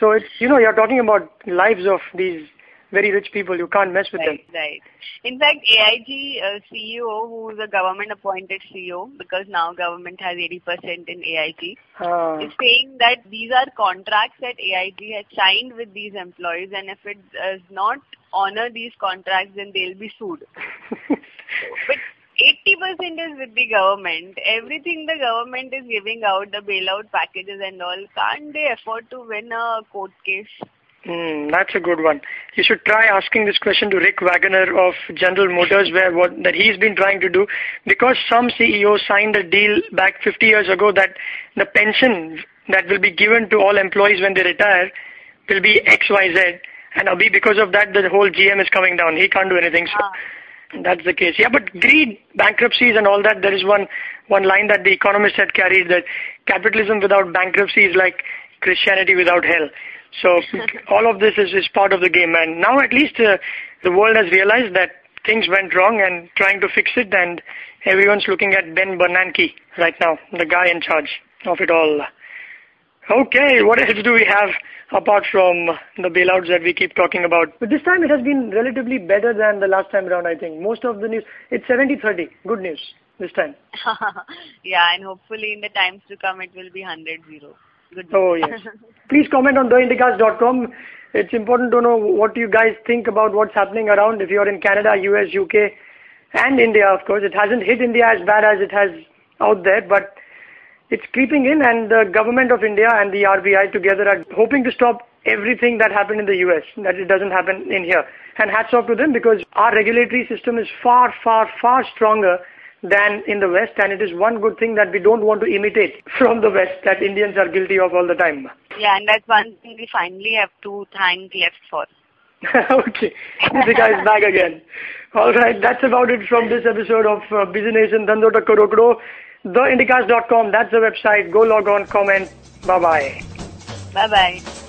So 0.00 0.12
it's, 0.12 0.24
you 0.38 0.48
know, 0.48 0.58
you're 0.58 0.74
talking 0.74 0.98
about 0.98 1.30
lives 1.46 1.86
of 1.86 2.00
these 2.16 2.46
very 2.92 3.10
rich 3.10 3.28
people. 3.32 3.56
You 3.56 3.66
can't 3.66 3.92
mess 3.92 4.06
with 4.12 4.20
them. 4.22 4.38
Right, 4.38 4.46
right. 4.54 4.80
In 5.24 5.38
fact, 5.38 5.58
AIG 5.68 6.42
uh, 6.42 6.60
CEO, 6.72 7.28
who 7.28 7.50
is 7.50 7.58
a 7.62 7.68
government 7.68 8.10
appointed 8.12 8.62
CEO, 8.72 9.10
because 9.18 9.44
now 9.48 9.72
government 9.72 10.20
has 10.20 10.36
80% 10.36 11.08
in 11.08 11.24
AIG, 11.24 11.76
Ah. 12.00 12.38
is 12.38 12.52
saying 12.60 12.96
that 12.98 13.18
these 13.30 13.50
are 13.52 13.66
contracts 13.76 14.36
that 14.40 14.58
AIG 14.58 15.12
has 15.14 15.24
signed 15.36 15.74
with 15.74 15.92
these 15.92 16.14
employees 16.14 16.70
and 16.74 16.88
if 16.88 16.98
it 17.04 17.18
does 17.32 17.60
not 17.70 17.98
honor 18.32 18.70
these 18.70 18.92
contracts, 19.00 19.52
then 19.56 19.72
they'll 19.74 19.98
be 19.98 20.10
sued. 20.18 20.44
But 21.86 21.98
80% 22.40 23.32
is 23.32 23.38
with 23.38 23.54
the 23.54 23.66
government. 23.68 24.38
Everything 24.46 25.04
the 25.06 25.18
government 25.20 25.74
is 25.74 25.84
giving 25.88 26.22
out, 26.24 26.50
the 26.52 26.58
bailout 26.58 27.10
packages 27.12 27.60
and 27.62 27.82
all, 27.82 28.04
can't 28.14 28.52
they 28.52 28.68
afford 28.72 29.10
to 29.10 29.20
win 29.26 29.52
a 29.52 29.80
court 29.92 30.12
case? 30.24 30.46
Hmm, 31.04 31.48
that's 31.50 31.74
a 31.74 31.80
good 31.80 32.02
one. 32.02 32.20
You 32.56 32.62
should 32.62 32.84
try 32.84 33.06
asking 33.06 33.46
this 33.46 33.56
question 33.56 33.90
to 33.90 33.96
Rick 33.96 34.20
Wagoner 34.20 34.76
of 34.78 34.94
General 35.14 35.48
Motors, 35.54 35.90
where 35.92 36.12
what 36.12 36.30
that 36.42 36.54
he's 36.54 36.76
been 36.76 36.94
trying 36.94 37.20
to 37.20 37.28
do, 37.30 37.46
because 37.86 38.16
some 38.28 38.50
CEOs 38.58 39.00
signed 39.08 39.34
a 39.34 39.42
deal 39.42 39.80
back 39.92 40.22
50 40.22 40.44
years 40.44 40.68
ago 40.68 40.92
that 40.92 41.16
the 41.56 41.64
pension 41.64 42.42
that 42.68 42.86
will 42.88 42.98
be 42.98 43.10
given 43.10 43.48
to 43.48 43.56
all 43.56 43.78
employees 43.78 44.20
when 44.20 44.34
they 44.34 44.42
retire 44.42 44.90
will 45.48 45.62
be 45.62 45.80
X, 45.86 46.06
Y, 46.10 46.34
Z, 46.34 46.58
and 46.96 47.08
because 47.32 47.56
of 47.58 47.72
that, 47.72 47.92
the 47.94 48.08
whole 48.10 48.28
GM 48.30 48.60
is 48.60 48.68
coming 48.68 48.96
down. 48.96 49.16
He 49.16 49.28
can't 49.28 49.48
do 49.48 49.56
anything. 49.56 49.86
So 49.86 49.94
Ah. 50.04 50.12
that's 50.82 51.04
the 51.04 51.14
case. 51.14 51.36
Yeah, 51.38 51.48
but 51.48 51.70
greed, 51.80 52.18
bankruptcies, 52.34 52.94
and 52.96 53.06
all 53.06 53.22
that. 53.22 53.40
There 53.42 53.54
is 53.54 53.64
one 53.64 53.88
one 54.28 54.42
line 54.44 54.66
that 54.68 54.84
the 54.84 54.92
Economist 54.92 55.36
had 55.36 55.54
carried 55.54 55.88
that 55.88 56.04
capitalism 56.46 57.00
without 57.00 57.32
bankruptcy 57.32 57.84
is 57.86 57.96
like 57.96 58.22
Christianity 58.60 59.14
without 59.16 59.44
hell. 59.44 59.68
So 60.22 60.40
all 60.88 61.10
of 61.10 61.20
this 61.20 61.34
is, 61.38 61.52
is 61.54 61.68
part 61.72 61.92
of 61.92 62.00
the 62.00 62.10
game, 62.10 62.34
and 62.36 62.60
now 62.60 62.78
at 62.80 62.92
least 62.92 63.18
uh, 63.20 63.38
the 63.82 63.92
world 63.92 64.16
has 64.16 64.30
realized 64.30 64.74
that 64.74 64.90
things 65.24 65.46
went 65.48 65.74
wrong 65.74 66.02
and 66.04 66.28
trying 66.36 66.60
to 66.60 66.68
fix 66.68 66.90
it, 66.96 67.12
and 67.14 67.40
everyone's 67.84 68.24
looking 68.28 68.54
at 68.54 68.74
Ben 68.74 68.98
Bernanke 68.98 69.54
right 69.78 69.94
now, 70.00 70.18
the 70.36 70.46
guy 70.46 70.68
in 70.68 70.80
charge 70.80 71.20
of 71.46 71.60
it 71.60 71.70
all. 71.70 72.00
Okay, 73.10 73.62
what 73.62 73.80
else 73.80 73.98
do 74.04 74.12
we 74.12 74.26
have 74.28 74.50
apart 74.92 75.24
from 75.30 75.66
the 75.96 76.08
bailouts 76.08 76.48
that 76.48 76.62
we 76.62 76.72
keep 76.72 76.94
talking 76.94 77.24
about? 77.24 77.58
But 77.58 77.70
this 77.70 77.82
time 77.82 78.04
it 78.04 78.10
has 78.10 78.22
been 78.22 78.50
relatively 78.50 78.98
better 78.98 79.32
than 79.32 79.60
the 79.60 79.66
last 79.66 79.90
time 79.90 80.06
around, 80.06 80.26
I 80.26 80.34
think. 80.34 80.60
Most 80.60 80.84
of 80.84 81.00
the 81.00 81.08
news, 81.08 81.24
it's 81.50 81.64
70-30. 81.66 82.28
Good 82.46 82.60
news 82.60 82.80
this 83.18 83.32
time. 83.32 83.54
yeah, 84.64 84.94
and 84.94 85.04
hopefully 85.04 85.52
in 85.52 85.60
the 85.60 85.68
times 85.70 86.02
to 86.08 86.16
come 86.16 86.40
it 86.40 86.50
will 86.54 86.70
be 86.72 86.82
100 86.82 87.20
0. 87.28 87.40
Good 87.40 87.54
Oh, 88.12 88.34
yes. 88.34 88.60
Please 89.08 89.26
comment 89.30 89.58
on 89.58 89.68
theindicast.com. 89.68 90.72
It's 91.12 91.32
important 91.32 91.72
to 91.72 91.80
know 91.80 91.96
what 91.96 92.36
you 92.36 92.48
guys 92.48 92.76
think 92.86 93.08
about 93.08 93.34
what's 93.34 93.54
happening 93.54 93.88
around. 93.88 94.22
If 94.22 94.30
you're 94.30 94.48
in 94.48 94.60
Canada, 94.60 94.94
US, 94.96 95.34
UK, 95.34 95.72
and 96.34 96.60
India, 96.60 96.86
of 96.86 97.04
course. 97.06 97.22
It 97.24 97.34
hasn't 97.34 97.64
hit 97.64 97.80
India 97.80 98.06
as 98.06 98.24
bad 98.24 98.44
as 98.44 98.60
it 98.60 98.70
has 98.70 98.90
out 99.40 99.64
there, 99.64 99.82
but 99.82 100.14
it's 100.90 101.02
creeping 101.12 101.46
in, 101.46 101.62
and 101.62 101.90
the 101.90 102.08
government 102.12 102.52
of 102.52 102.62
India 102.62 102.88
and 102.92 103.12
the 103.12 103.22
RBI 103.22 103.72
together 103.72 104.08
are 104.08 104.24
hoping 104.36 104.62
to 104.64 104.70
stop 104.70 105.08
everything 105.26 105.78
that 105.78 105.90
happened 105.90 106.20
in 106.20 106.26
the 106.26 106.36
US, 106.46 106.62
that 106.78 106.94
it 106.94 107.06
doesn't 107.06 107.30
happen 107.30 107.70
in 107.70 107.84
here. 107.84 108.04
And 108.38 108.50
hats 108.50 108.72
off 108.72 108.86
to 108.86 108.94
them 108.94 109.12
because 109.12 109.42
our 109.54 109.74
regulatory 109.74 110.26
system 110.28 110.58
is 110.58 110.68
far, 110.82 111.12
far, 111.22 111.50
far 111.60 111.84
stronger 111.94 112.38
than 112.82 113.22
in 113.26 113.40
the 113.40 113.48
West, 113.48 113.72
and 113.76 113.92
it 113.92 114.00
is 114.00 114.12
one 114.14 114.40
good 114.40 114.58
thing 114.58 114.74
that 114.76 114.90
we 114.92 114.98
don't 114.98 115.24
want 115.24 115.40
to 115.42 115.46
imitate 115.46 116.02
from 116.18 116.40
the 116.40 116.50
West 116.50 116.84
that 116.84 117.02
Indians 117.02 117.36
are 117.36 117.48
guilty 117.48 117.78
of 117.78 117.92
all 117.92 118.06
the 118.06 118.14
time. 118.14 118.48
Yeah, 118.78 118.96
and 118.96 119.06
that's 119.06 119.26
one 119.28 119.54
thing 119.62 119.76
we 119.78 119.88
finally 119.92 120.34
have 120.40 120.50
to 120.62 120.86
thank 120.96 121.34
left 121.34 121.60
for. 121.70 121.86
okay, 122.70 123.12
Deepika 123.42 123.98
is 123.98 124.04
back 124.04 124.22
again. 124.22 124.62
All 125.14 125.32
right, 125.32 125.60
that's 125.60 125.82
about 125.82 126.10
it 126.10 126.26
from 126.26 126.48
this 126.48 126.64
episode 126.64 127.04
of 127.04 127.20
uh, 127.30 127.44
Business 127.44 127.92
in 127.92 128.06
Dhandho 128.06 128.30
Takko 128.30 128.56
Rokdo. 128.56 128.96
TheIndicast.com, 129.44 130.52
that's 130.52 130.70
the 130.70 130.78
website. 130.78 131.30
Go 131.30 131.40
log 131.40 131.68
on, 131.68 131.86
comment. 131.86 132.30
Bye 132.66 132.78
bye. 132.78 133.22
Bye 133.92 134.08
bye. 134.08 134.60